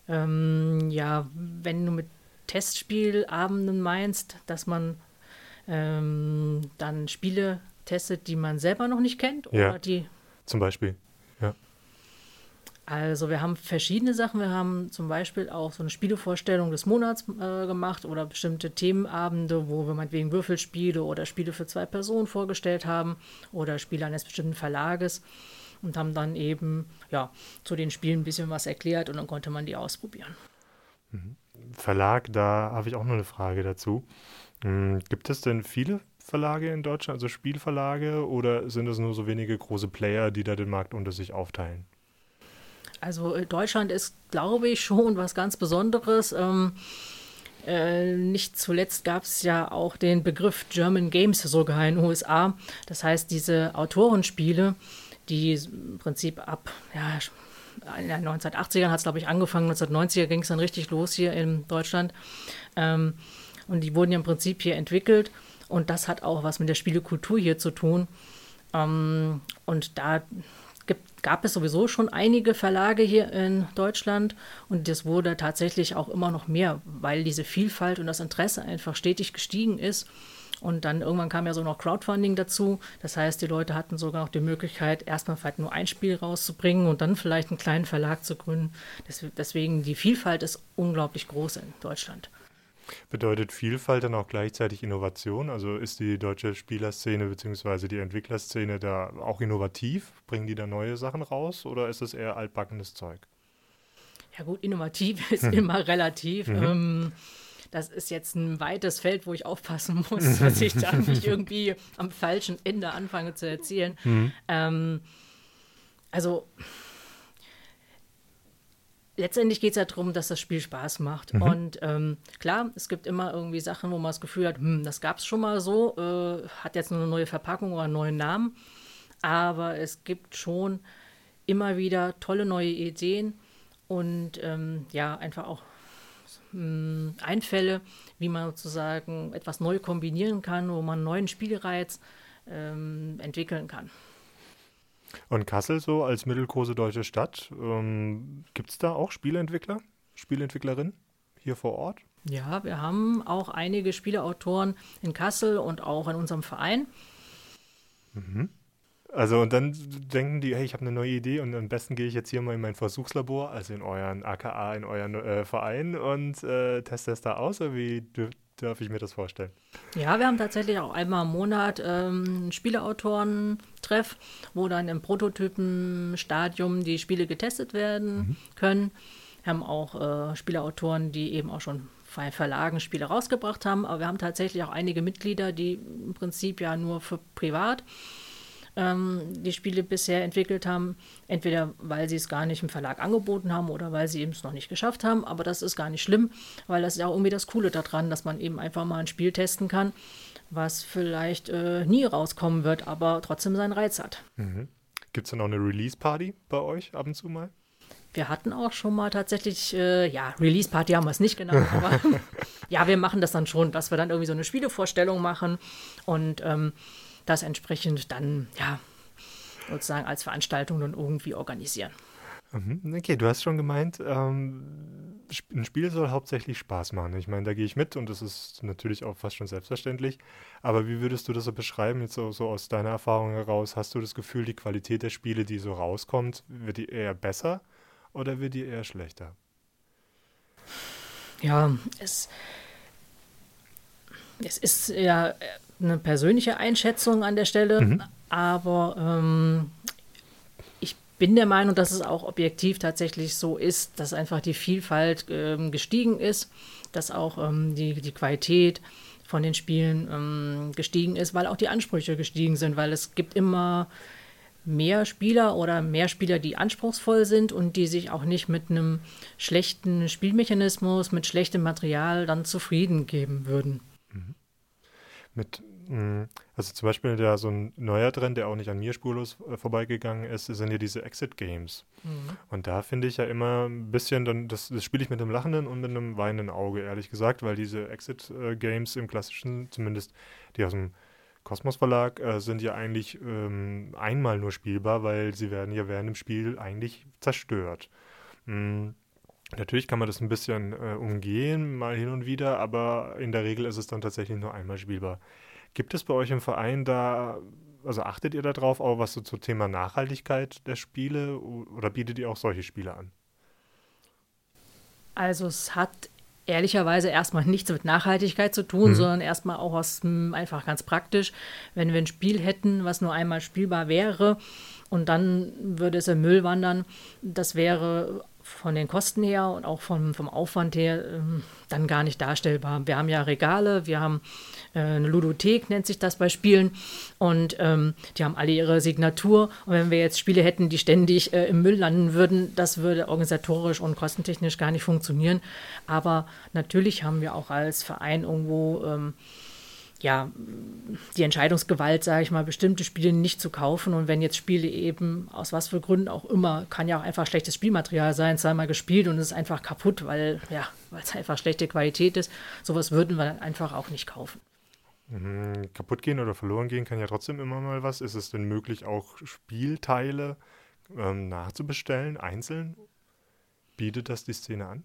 Ähm, 0.08 0.90
ja, 0.90 1.30
wenn 1.34 1.86
du 1.86 1.92
mit 1.92 2.08
Testspielabenden 2.48 3.82
meinst, 3.82 4.38
dass 4.46 4.68
man 4.68 4.98
ähm, 5.68 6.62
dann 6.78 7.08
Spiele 7.08 7.62
testet, 7.86 8.28
die 8.28 8.36
man 8.36 8.60
selber 8.60 8.88
noch 8.88 9.00
nicht 9.00 9.20
kennt? 9.20 9.48
Oder 9.48 9.60
ja, 9.60 9.78
die 9.78 10.06
zum 10.46 10.60
Beispiel. 10.60 10.96
Also 12.92 13.30
wir 13.30 13.40
haben 13.40 13.56
verschiedene 13.56 14.14
Sachen. 14.14 14.42
Wir 14.42 14.50
haben 14.50 14.92
zum 14.92 15.08
Beispiel 15.08 15.50
auch 15.50 15.72
so 15.72 15.82
eine 15.82 15.90
Spielevorstellung 15.90 16.72
des 16.72 16.86
Monats 16.86 17.24
äh, 17.40 17.66
gemacht 17.66 18.04
oder 18.04 18.26
bestimmte 18.26 18.72
Themenabende, 18.72 19.70
wo 19.70 19.88
wir 19.88 19.94
meinetwegen 19.94 20.34
Würfelspiele 20.34 21.02
oder 21.02 21.26
Spiele 21.26 21.54
für 21.54 21.66
zwei 21.66 21.86
Personen 21.86 22.28
vorgestellt 22.28 22.86
haben 22.86 23.16
oder 23.54 23.80
Spiele 23.80 24.06
eines 24.06 24.26
bestimmten 24.26 24.56
Verlages 24.56 25.22
und 25.82 25.98
haben 25.98 26.14
dann 26.14 26.36
eben 26.36 26.86
ja 27.10 27.32
zu 27.64 27.76
den 27.76 27.92
Spielen 27.92 28.22
ein 28.22 28.24
bisschen 28.24 28.50
was 28.50 28.66
erklärt 28.66 29.10
und 29.10 29.18
dann 29.18 29.28
konnte 29.28 29.50
man 29.50 29.66
die 29.66 29.76
ausprobieren. 29.76 30.36
Mhm. 31.12 31.36
Verlag, 31.74 32.32
da 32.32 32.72
habe 32.74 32.90
ich 32.90 32.96
auch 32.96 33.04
noch 33.04 33.14
eine 33.14 33.24
Frage 33.24 33.64
dazu. 33.64 34.04
Hm, 34.64 35.00
gibt 35.10 35.30
es 35.30 35.42
denn 35.42 35.64
viele 35.64 36.02
Verlage 36.20 36.72
in 36.72 36.84
Deutschland, 36.84 37.18
also 37.18 37.28
Spielverlage, 37.28 38.28
oder 38.28 38.70
sind 38.70 38.88
es 38.88 39.00
nur 39.00 39.14
so 39.14 39.28
wenige 39.28 39.58
große 39.58 39.88
Player, 39.88 40.32
die 40.32 40.44
da 40.44 40.56
den 40.56 40.70
Markt 40.70 40.94
unter 40.94 41.12
sich 41.12 41.34
aufteilen? 41.34 41.86
Also 43.00 43.36
äh, 43.36 43.46
Deutschland 43.46 43.92
ist, 43.92 44.16
glaube 44.30 44.70
ich, 44.70 44.82
schon 44.82 45.18
was 45.18 45.36
ganz 45.36 45.58
Besonderes. 45.58 46.32
Ähm, 46.32 46.74
äh, 47.66 48.16
nicht 48.16 48.58
zuletzt 48.58 49.04
gab 49.04 49.24
es 49.24 49.44
ja 49.44 49.72
auch 49.72 49.98
den 49.98 50.24
Begriff 50.24 50.66
German 50.70 51.10
Games 51.10 51.42
sogar 51.42 51.88
in 51.88 51.96
den 51.96 52.06
USA. 52.06 52.58
Das 52.86 53.04
heißt, 53.04 53.30
diese 53.30 53.76
Autorenspiele, 53.76 54.76
die 55.30 55.54
im 55.54 55.98
Prinzip 55.98 56.40
ab 56.48 56.72
ja, 56.94 57.20
in 58.00 58.08
den 58.08 58.28
1980ern 58.28 58.90
hat 58.90 58.98
es, 58.98 59.04
glaube 59.04 59.18
ich, 59.18 59.28
angefangen, 59.28 59.72
1990er 59.72 60.28
ging 60.28 60.42
es 60.42 60.50
dann 60.50 60.60
richtig 60.60 60.90
los 60.92 61.14
hier 61.14 61.34
in 61.34 61.68
Deutschland. 61.68 62.14
Ähm, 62.76 63.14
und 63.68 63.82
die 63.82 63.96
wurden 63.96 64.12
ja 64.12 64.18
im 64.18 64.24
Prinzip 64.24 64.62
hier 64.62 64.76
entwickelt. 64.76 65.32
Und 65.68 65.90
das 65.90 66.08
hat 66.08 66.24
auch 66.24 66.44
was 66.44 66.60
mit 66.60 66.68
der 66.68 66.76
Spielekultur 66.76 67.40
hier 67.40 67.58
zu 67.58 67.72
tun. 67.72 68.08
Ähm, 68.74 69.42
und 69.66 69.98
da 69.98 70.22
gibt, 70.86 71.24
gab 71.24 71.46
es 71.46 71.54
sowieso 71.54 71.88
schon 71.88 72.10
einige 72.10 72.54
Verlage 72.54 73.04
hier 73.04 73.32
in 73.32 73.68
Deutschland 73.76 74.36
und 74.70 74.88
das 74.88 75.06
wurde 75.06 75.38
tatsächlich 75.38 75.96
auch 75.96 76.10
immer 76.10 76.32
noch 76.32 76.48
mehr, 76.48 76.82
weil 76.86 77.24
diese 77.24 77.44
Vielfalt 77.44 78.00
und 78.00 78.08
das 78.08 78.20
Interesse 78.20 78.64
einfach 78.64 78.96
stetig 78.96 79.34
gestiegen 79.34 79.80
ist. 79.80 80.08
Und 80.62 80.86
dann 80.86 81.02
irgendwann 81.02 81.28
kam 81.28 81.48
ja 81.48 81.54
so 81.54 81.64
noch 81.64 81.80
Crowdfunding 81.80 82.36
dazu. 82.36 82.80
Das 83.02 83.18
heißt, 83.18 83.42
die 83.42 83.48
Leute 83.48 83.74
hatten 83.74 83.98
sogar 83.98 84.24
noch 84.24 84.30
die 84.30 84.40
Möglichkeit, 84.40 85.08
erstmal 85.08 85.36
vielleicht 85.36 85.60
nur 85.60 85.74
ein 85.74 85.88
Spiel 85.88 86.16
rauszubringen 86.16 86.88
und 86.88 87.02
dann 87.02 87.16
vielleicht 87.16 87.50
einen 87.50 87.58
kleinen 87.58 87.86
Verlag 87.86 88.24
zu 88.24 88.36
gründen. 88.36 88.72
Deswegen, 89.38 89.84
die 89.84 89.96
Vielfalt 89.96 90.44
ist 90.44 90.62
unglaublich 90.76 91.28
groß 91.28 91.58
in 91.58 91.74
Deutschland. 91.82 92.30
Bedeutet 93.10 93.52
Vielfalt 93.52 94.04
dann 94.04 94.16
auch 94.16 94.28
gleichzeitig 94.28 94.84
Innovation? 94.84 95.50
Also 95.50 95.78
ist 95.78 96.00
die 96.00 96.18
deutsche 96.18 96.56
Spielerszene 96.56 97.28
bzw. 97.28 97.88
die 97.88 98.00
Entwicklerszene 98.00 98.80
da 98.80 99.12
auch 99.22 99.42
innovativ? 99.42 100.12
Bringen 100.28 100.48
die 100.48 100.56
da 100.56 100.68
neue 100.68 100.98
Sachen 100.98 101.22
raus 101.22 101.66
oder 101.66 101.90
ist 101.90 102.02
es 102.02 102.14
eher 102.14 102.38
altbackenes 102.38 102.94
Zeug? 102.94 103.20
Ja 104.38 104.44
gut, 104.44 104.60
innovativ 104.64 105.32
ist 105.32 105.44
immer 105.44 105.88
relativ. 105.88 106.48
Mhm. 106.48 106.64
Ähm, 106.64 107.12
das 107.72 107.88
ist 107.90 108.12
jetzt 108.12 108.36
ein 108.36 108.60
weites 108.60 109.00
Feld, 109.00 109.26
wo 109.26 109.34
ich 109.34 109.46
aufpassen 109.46 110.06
muss, 110.12 110.40
dass 110.40 110.62
ich 110.62 110.74
da 110.74 110.92
nicht 110.92 111.24
irgendwie 111.26 111.76
am 111.98 112.12
falschen 112.12 112.58
Ende 112.64 112.92
anfange 112.92 113.34
zu 113.34 113.50
erzählen. 113.50 113.98
Mhm. 114.04 114.32
Ähm, 114.48 115.02
also 116.12 116.48
letztendlich 119.16 119.62
geht 119.62 119.72
es 119.72 119.78
ja 119.78 119.86
darum, 119.86 120.14
dass 120.14 120.28
das 120.28 120.40
Spiel 120.40 120.60
Spaß 120.60 121.00
macht. 121.00 121.34
Mhm. 121.34 121.42
Und 121.42 121.80
ähm, 121.82 122.18
klar, 122.40 122.72
es 122.76 122.90
gibt 122.90 123.08
immer 123.08 123.34
irgendwie 123.34 123.62
Sachen, 123.62 123.92
wo 123.92 123.98
man 123.98 124.10
das 124.10 124.22
Gefühl 124.22 124.48
hat, 124.48 124.58
hm, 124.58 124.84
das 124.84 125.00
gab 125.00 125.20
es 125.20 125.26
schon 125.26 125.40
mal 125.40 125.62
so, 125.62 125.96
äh, 125.98 126.48
hat 126.64 126.76
jetzt 126.76 126.92
eine 126.92 127.08
neue 127.08 127.26
Verpackung 127.26 127.72
oder 127.74 127.84
einen 127.84 127.94
neuen 127.94 128.18
Namen. 128.18 128.56
Aber 129.22 129.78
es 129.78 130.04
gibt 130.04 130.36
schon 130.36 130.82
immer 131.46 131.78
wieder 131.78 132.20
tolle 132.20 132.46
neue 132.46 132.70
Ideen 132.70 133.40
und 133.88 134.40
ähm, 134.42 134.86
ja, 134.92 135.16
einfach 135.18 135.46
auch 135.46 135.64
hm, 136.52 137.16
Einfälle, 137.22 137.82
wie 138.20 138.30
man 138.30 138.48
sozusagen 138.50 139.34
etwas 139.34 139.60
neu 139.60 139.80
kombinieren 139.80 140.42
kann, 140.42 140.70
wo 140.70 140.82
man 140.82 141.00
einen 141.00 141.04
neuen 141.04 141.28
Spielreiz 141.28 142.00
ähm, 142.48 143.20
entwickeln 143.20 143.68
kann. 143.68 143.90
Und 145.30 145.46
Kassel 145.46 145.80
so 145.80 146.04
als 146.04 146.26
mittelgroße 146.26 146.76
deutsche 146.76 147.04
Stadt, 147.04 147.52
ähm, 147.52 148.46
gibt 148.54 148.70
es 148.70 148.78
da 148.78 148.92
auch 148.92 149.12
Spieleentwickler, 149.12 149.80
Spieleentwicklerinnen 150.16 150.94
hier 151.40 151.56
vor 151.56 151.74
Ort? 151.74 152.00
Ja, 152.30 152.64
wir 152.64 152.82
haben 152.82 153.26
auch 153.26 153.50
einige 153.50 153.94
Spieleautoren 153.94 154.76
in 155.02 155.14
Kassel 155.14 155.58
und 155.58 155.82
auch 155.82 156.08
in 156.08 156.16
unserem 156.16 156.44
Verein. 156.44 156.88
Mhm. 158.14 158.50
Also 159.14 159.42
und 159.42 159.52
dann 159.52 159.76
denken 160.14 160.40
die, 160.40 160.56
hey, 160.56 160.64
ich 160.64 160.74
habe 160.74 160.82
eine 160.82 160.92
neue 160.92 161.12
Idee 161.12 161.42
und 161.42 161.54
am 161.54 161.68
besten 161.68 161.96
gehe 161.96 162.08
ich 162.08 162.14
jetzt 162.14 162.30
hier 162.30 162.42
mal 162.42 162.56
in 162.56 162.62
mein 162.62 162.76
Versuchslabor, 162.76 163.52
also 163.52 163.74
in 163.74 163.82
euren 163.82 164.24
AKA, 164.24 164.76
in 164.76 164.86
euren 164.86 165.16
äh, 165.16 165.44
Verein 165.44 165.96
und 165.96 166.42
äh, 166.44 166.82
teste 166.82 167.12
es 167.12 167.22
da 167.22 167.34
aus, 167.34 167.60
oder 167.60 167.76
wie 167.76 168.04
darf 168.58 168.80
ich 168.80 168.90
mir 168.90 169.00
das 169.00 169.14
vorstellen? 169.14 169.52
Ja, 169.96 170.18
wir 170.18 170.28
haben 170.28 170.38
tatsächlich 170.38 170.80
auch 170.80 170.94
einmal 170.94 171.26
im 171.26 171.32
Monat 171.32 171.82
ähm, 171.86 172.52
Spieleautoren-Treff, 172.52 174.16
wo 174.54 174.70
dann 174.70 174.88
im 174.88 175.02
Prototypenstadium 175.02 176.84
die 176.84 176.98
Spiele 176.98 177.28
getestet 177.28 177.74
werden 177.74 178.16
mhm. 178.16 178.36
können. 178.56 178.92
Wir 179.44 179.54
haben 179.54 179.64
auch 179.64 180.32
äh, 180.32 180.36
Spieleautoren, 180.38 181.12
die 181.12 181.34
eben 181.34 181.50
auch 181.50 181.62
schon 181.62 181.88
bei 182.16 182.32
Verlagen 182.32 182.80
Spiele 182.80 183.06
rausgebracht 183.06 183.66
haben, 183.66 183.86
aber 183.86 184.00
wir 184.00 184.08
haben 184.08 184.18
tatsächlich 184.18 184.64
auch 184.64 184.70
einige 184.70 185.02
Mitglieder, 185.02 185.52
die 185.52 185.74
im 185.74 186.14
Prinzip 186.14 186.62
ja 186.62 186.76
nur 186.78 187.02
für 187.02 187.20
privat 187.36 187.84
ähm, 188.76 189.22
die 189.44 189.52
Spiele 189.52 189.84
bisher 189.84 190.24
entwickelt 190.24 190.66
haben. 190.66 190.96
Entweder 191.28 191.74
weil 191.78 192.10
sie 192.10 192.16
es 192.16 192.30
gar 192.30 192.46
nicht 192.46 192.64
im 192.64 192.70
Verlag 192.70 193.00
angeboten 193.00 193.54
haben 193.54 193.70
oder 193.70 193.92
weil 193.92 194.08
sie 194.08 194.22
eben 194.22 194.32
es 194.32 194.44
noch 194.44 194.54
nicht 194.54 194.70
geschafft 194.70 195.04
haben. 195.04 195.26
Aber 195.26 195.44
das 195.44 195.62
ist 195.62 195.76
gar 195.76 195.90
nicht 195.90 196.02
schlimm, 196.02 196.32
weil 196.68 196.82
das 196.82 196.94
ist 196.94 197.00
ja 197.00 197.08
auch 197.08 197.14
irgendwie 197.14 197.30
das 197.30 197.48
Coole 197.48 197.72
daran, 197.72 198.10
dass 198.10 198.26
man 198.26 198.40
eben 198.40 198.60
einfach 198.60 198.86
mal 198.86 199.00
ein 199.00 199.08
Spiel 199.08 199.32
testen 199.32 199.68
kann, 199.68 199.94
was 200.50 200.84
vielleicht 200.84 201.50
äh, 201.50 201.86
nie 201.86 202.06
rauskommen 202.06 202.64
wird, 202.64 202.88
aber 202.88 203.22
trotzdem 203.22 203.56
seinen 203.56 203.74
Reiz 203.74 204.00
hat. 204.00 204.24
Mhm. 204.36 204.68
Gibt 205.14 205.28
es 205.28 205.32
dann 205.32 205.42
auch 205.42 205.46
eine 205.46 205.58
Release-Party 205.58 206.34
bei 206.48 206.60
euch 206.60 206.94
ab 206.96 207.06
und 207.06 207.16
zu 207.16 207.28
mal? 207.28 207.50
Wir 208.14 208.28
hatten 208.28 208.52
auch 208.52 208.74
schon 208.74 208.94
mal 208.94 209.10
tatsächlich, 209.10 209.74
äh, 209.74 210.08
ja, 210.08 210.36
Release-Party 210.40 210.94
haben 210.94 211.06
wir 211.06 211.12
es 211.12 211.20
nicht 211.20 211.38
genannt, 211.38 211.68
aber 211.72 212.00
ja, 212.70 212.88
wir 212.88 212.98
machen 212.98 213.22
das 213.22 213.32
dann 213.32 213.48
schon, 213.48 213.72
dass 213.72 213.92
wir 213.92 213.98
dann 213.98 214.10
irgendwie 214.10 214.28
so 214.28 214.34
eine 214.34 214.44
Spielevorstellung 214.44 215.22
machen 215.22 215.58
und 216.06 216.42
ähm, 216.46 216.74
das 217.26 217.44
entsprechend 217.44 218.12
dann, 218.12 218.48
ja, 218.58 218.80
sozusagen 219.70 220.06
als 220.06 220.24
Veranstaltung 220.24 220.80
dann 220.80 220.94
irgendwie 220.94 221.34
organisieren. 221.34 221.92
Mhm. 222.52 222.96
Okay, 222.98 223.16
du 223.16 223.28
hast 223.28 223.44
schon 223.44 223.58
gemeint, 223.58 224.00
ähm, 224.06 225.22
ein 225.54 225.64
Spiel 225.64 225.90
soll 225.90 226.10
hauptsächlich 226.10 226.58
Spaß 226.58 226.92
machen. 226.92 227.16
Ich 227.16 227.28
meine, 227.30 227.44
da 227.44 227.54
gehe 227.54 227.64
ich 227.64 227.78
mit 227.78 227.96
und 227.96 228.10
das 228.10 228.22
ist 228.22 228.62
natürlich 228.64 229.06
auch 229.06 229.16
fast 229.16 229.38
schon 229.38 229.48
selbstverständlich. 229.48 230.20
Aber 230.62 230.88
wie 230.88 231.00
würdest 231.00 231.28
du 231.28 231.34
das 231.34 231.46
so 231.46 231.54
beschreiben, 231.54 232.02
jetzt 232.02 232.14
so, 232.14 232.32
so 232.34 232.50
aus 232.50 232.68
deiner 232.68 232.90
Erfahrung 232.90 233.32
heraus? 233.32 233.78
Hast 233.78 233.96
du 233.96 234.02
das 234.02 234.14
Gefühl, 234.14 234.44
die 234.44 234.56
Qualität 234.56 235.04
der 235.04 235.10
Spiele, 235.10 235.46
die 235.46 235.60
so 235.60 235.74
rauskommt, 235.74 236.44
wird 236.48 236.78
die 236.78 236.88
eher 236.88 237.14
besser 237.14 237.62
oder 238.12 238.40
wird 238.40 238.54
die 238.54 238.66
eher 238.66 238.84
schlechter? 238.84 239.36
Ja, 241.42 241.76
es, 242.00 242.28
es 244.44 244.58
ist 244.58 244.90
ja 244.90 245.34
eine 245.82 245.98
persönliche 245.98 246.58
Einschätzung 246.58 247.24
an 247.24 247.36
der 247.36 247.46
Stelle, 247.46 247.82
mhm. 247.82 248.04
aber 248.30 248.96
ähm, 248.98 249.72
ich 250.80 250.96
bin 251.18 251.36
der 251.36 251.46
Meinung, 251.46 251.76
dass 251.76 251.92
es 251.92 252.02
auch 252.02 252.24
objektiv 252.24 252.80
tatsächlich 252.80 253.36
so 253.36 253.58
ist, 253.58 254.00
dass 254.00 254.14
einfach 254.14 254.42
die 254.42 254.54
Vielfalt 254.54 255.26
ähm, 255.30 255.72
gestiegen 255.72 256.20
ist, 256.20 256.52
dass 256.92 257.12
auch 257.12 257.38
ähm, 257.38 257.76
die, 257.76 257.94
die 257.94 258.12
Qualität 258.12 258.82
von 259.24 259.44
den 259.44 259.54
Spielen 259.54 260.10
ähm, 260.12 260.72
gestiegen 260.76 261.16
ist, 261.16 261.34
weil 261.34 261.48
auch 261.48 261.56
die 261.56 261.70
Ansprüche 261.70 262.18
gestiegen 262.18 262.58
sind, 262.58 262.76
weil 262.76 262.92
es 262.92 263.16
gibt 263.16 263.34
immer 263.34 263.88
mehr 264.66 265.06
Spieler 265.06 265.56
oder 265.56 265.82
mehr 265.82 266.08
Spieler, 266.08 266.38
die 266.38 266.56
anspruchsvoll 266.56 267.26
sind 267.26 267.52
und 267.52 267.76
die 267.76 267.88
sich 267.88 268.12
auch 268.12 268.26
nicht 268.26 268.48
mit 268.48 268.70
einem 268.70 269.00
schlechten 269.38 270.08
Spielmechanismus, 270.08 271.12
mit 271.12 271.26
schlechtem 271.26 271.64
Material 271.64 272.26
dann 272.26 272.46
zufrieden 272.46 273.08
geben 273.08 273.46
würden. 273.48 273.82
Mhm. 274.14 274.36
Mit. 275.34 275.64
Also 276.56 276.74
zum 276.74 276.88
Beispiel 276.88 277.16
der, 277.16 277.38
so 277.38 277.50
ein 277.50 277.74
neuer 277.76 278.12
Trend, 278.12 278.38
der 278.38 278.48
auch 278.48 278.56
nicht 278.56 278.70
an 278.70 278.80
mir 278.80 278.94
spurlos 278.94 279.38
äh, 279.50 279.58
vorbeigegangen 279.58 280.30
ist, 280.30 280.46
sind 280.46 280.72
ja 280.72 280.78
diese 280.78 281.04
Exit-Games. 281.04 281.86
Mhm. 282.04 282.38
Und 282.50 282.68
da 282.68 282.82
finde 282.82 283.08
ich 283.08 283.18
ja 283.18 283.26
immer 283.26 283.68
ein 283.68 283.92
bisschen, 283.92 284.26
dann, 284.26 284.48
das, 284.48 284.70
das 284.70 284.84
spiele 284.84 285.04
ich 285.04 285.10
mit 285.10 285.22
einem 285.22 285.32
lachenden 285.32 285.68
und 285.68 285.82
mit 285.82 285.90
einem 285.90 286.18
weinenden 286.18 286.50
Auge, 286.50 286.82
ehrlich 286.82 287.10
gesagt, 287.10 287.44
weil 287.44 287.56
diese 287.56 287.90
Exit-Games 287.90 288.96
im 288.96 289.08
klassischen, 289.08 289.72
zumindest 289.72 290.14
die 290.58 290.66
aus 290.66 290.72
dem 290.72 290.92
Kosmos 291.44 291.78
Verlag, 291.78 292.20
äh, 292.20 292.40
sind 292.40 292.62
ja 292.62 292.76
eigentlich 292.76 293.20
ähm, 293.22 293.96
einmal 293.98 294.38
nur 294.38 294.52
spielbar, 294.52 295.04
weil 295.04 295.34
sie 295.34 295.52
werden 295.52 295.74
ja 295.74 295.88
während 295.88 296.08
dem 296.08 296.16
Spiel 296.16 296.60
eigentlich 296.60 297.06
zerstört. 297.20 297.90
Mhm. 298.46 298.96
Natürlich 299.58 299.88
kann 299.88 300.00
man 300.00 300.08
das 300.08 300.22
ein 300.22 300.30
bisschen 300.30 300.72
äh, 300.74 300.96
umgehen, 300.96 301.76
mal 301.76 301.96
hin 301.96 302.10
und 302.10 302.26
wieder, 302.26 302.60
aber 302.60 303.18
in 303.20 303.32
der 303.32 303.44
Regel 303.44 303.66
ist 303.66 303.78
es 303.78 303.88
dann 303.88 304.00
tatsächlich 304.00 304.38
nur 304.38 304.54
einmal 304.54 304.78
spielbar. 304.78 305.20
Gibt 305.74 305.94
es 305.94 306.04
bei 306.04 306.14
euch 306.14 306.32
im 306.32 306.42
Verein 306.42 306.86
da, 306.86 307.40
also 307.84 308.04
achtet 308.04 308.34
ihr 308.34 308.42
darauf, 308.42 308.80
auch 308.80 309.00
was 309.00 309.14
so 309.14 309.22
zum 309.22 309.40
Thema 309.42 309.68
Nachhaltigkeit 309.68 310.66
der 310.68 310.76
Spiele 310.76 311.40
oder 311.40 311.90
bietet 311.90 312.20
ihr 312.20 312.30
auch 312.30 312.38
solche 312.38 312.64
Spiele 312.64 312.96
an? 312.96 313.12
Also 315.16 315.48
es 315.48 315.76
hat 315.76 316.10
ehrlicherweise 316.46 317.10
erstmal 317.10 317.46
nichts 317.46 317.72
mit 317.72 317.86
Nachhaltigkeit 317.86 318.54
zu 318.54 318.64
tun, 318.64 318.92
mhm. 318.92 318.96
sondern 318.96 319.22
erstmal 319.22 319.58
auch 319.58 319.74
aus 319.74 320.02
einfach 320.04 320.66
ganz 320.66 320.84
praktisch. 320.84 321.32
Wenn 321.76 321.94
wir 321.94 322.00
ein 322.00 322.08
Spiel 322.08 322.40
hätten, 322.40 322.84
was 322.84 323.02
nur 323.02 323.14
einmal 323.14 323.42
spielbar 323.42 323.88
wäre 323.88 324.38
und 324.90 325.08
dann 325.08 325.54
würde 325.60 326.00
es 326.00 326.08
im 326.08 326.22
Müll 326.22 326.44
wandern, 326.44 326.86
das 327.22 327.56
wäre 327.56 328.26
von 328.52 328.76
den 328.76 328.88
Kosten 328.88 329.24
her 329.24 329.48
und 329.50 329.66
auch 329.66 329.82
vom, 329.82 330.14
vom 330.14 330.30
Aufwand 330.30 330.76
her 330.76 331.04
ähm, 331.06 331.44
dann 331.70 331.88
gar 331.88 332.04
nicht 332.04 332.22
darstellbar. 332.22 332.82
Wir 332.86 332.98
haben 332.98 333.10
ja 333.10 333.22
Regale, 333.22 333.88
wir 333.88 334.00
haben 334.00 334.22
äh, 334.74 334.80
eine 334.80 335.08
Ludothek, 335.08 335.70
nennt 335.70 335.86
sich 335.86 336.00
das 336.00 336.18
bei 336.18 336.30
Spielen, 336.30 336.72
und 337.18 337.56
ähm, 337.60 337.94
die 338.18 338.24
haben 338.24 338.36
alle 338.36 338.52
ihre 338.52 338.82
Signatur. 338.82 339.50
Und 339.66 339.74
wenn 339.74 339.92
wir 339.92 340.00
jetzt 340.00 340.20
Spiele 340.20 340.42
hätten, 340.42 340.70
die 340.70 340.78
ständig 340.78 341.34
äh, 341.34 341.46
im 341.46 341.62
Müll 341.62 341.76
landen 341.76 342.14
würden, 342.14 342.54
das 342.56 342.80
würde 342.80 343.08
organisatorisch 343.10 343.80
und 343.80 343.96
kostentechnisch 343.96 344.58
gar 344.58 344.72
nicht 344.72 344.84
funktionieren. 344.84 345.42
Aber 345.88 346.28
natürlich 346.54 347.04
haben 347.04 347.22
wir 347.22 347.36
auch 347.36 347.50
als 347.50 347.84
Verein 347.84 348.24
irgendwo 348.24 348.84
ähm, 348.86 349.14
ja, 350.02 350.32
die 351.18 351.24
Entscheidungsgewalt, 351.24 352.04
sage 352.04 352.24
ich 352.24 352.32
mal, 352.32 352.44
bestimmte 352.44 352.84
Spiele 352.84 353.14
nicht 353.14 353.40
zu 353.40 353.50
kaufen. 353.50 353.94
Und 353.94 354.08
wenn 354.08 354.22
jetzt 354.22 354.36
Spiele 354.36 354.68
eben 354.68 355.30
aus 355.32 355.54
was 355.54 355.70
für 355.70 355.80
Gründen 355.80 356.08
auch 356.08 356.26
immer, 356.26 356.66
kann 356.70 356.88
ja 356.88 357.00
auch 357.00 357.04
einfach 357.04 357.28
schlechtes 357.28 357.56
Spielmaterial 357.56 358.14
sein, 358.14 358.38
zweimal 358.38 358.68
gespielt 358.68 359.08
und 359.08 359.18
es 359.18 359.28
ist 359.28 359.34
einfach 359.34 359.62
kaputt, 359.62 360.06
weil 360.06 360.42
ja, 360.50 360.68
es 361.00 361.16
einfach 361.16 361.38
schlechte 361.38 361.68
Qualität 361.68 362.18
ist. 362.18 362.32
Sowas 362.64 362.92
würden 362.92 363.18
wir 363.18 363.26
dann 363.26 363.40
einfach 363.40 363.74
auch 363.74 363.90
nicht 363.90 364.08
kaufen. 364.08 364.42
Mhm, 365.08 365.74
kaputt 365.74 366.02
gehen 366.02 366.20
oder 366.20 366.34
verloren 366.34 366.70
gehen 366.70 366.86
kann 366.86 367.00
ja 367.00 367.08
trotzdem 367.08 367.40
immer 367.40 367.60
mal 367.60 367.84
was. 367.84 368.02
Ist 368.02 368.16
es 368.16 368.32
denn 368.32 368.44
möglich, 368.44 368.86
auch 368.86 369.18
Spielteile 369.24 370.38
ähm, 370.98 371.28
nachzubestellen, 371.28 372.18
einzeln? 372.18 372.76
Bietet 373.78 374.10
das 374.10 374.24
die 374.24 374.34
Szene 374.34 374.68
an? 374.68 374.84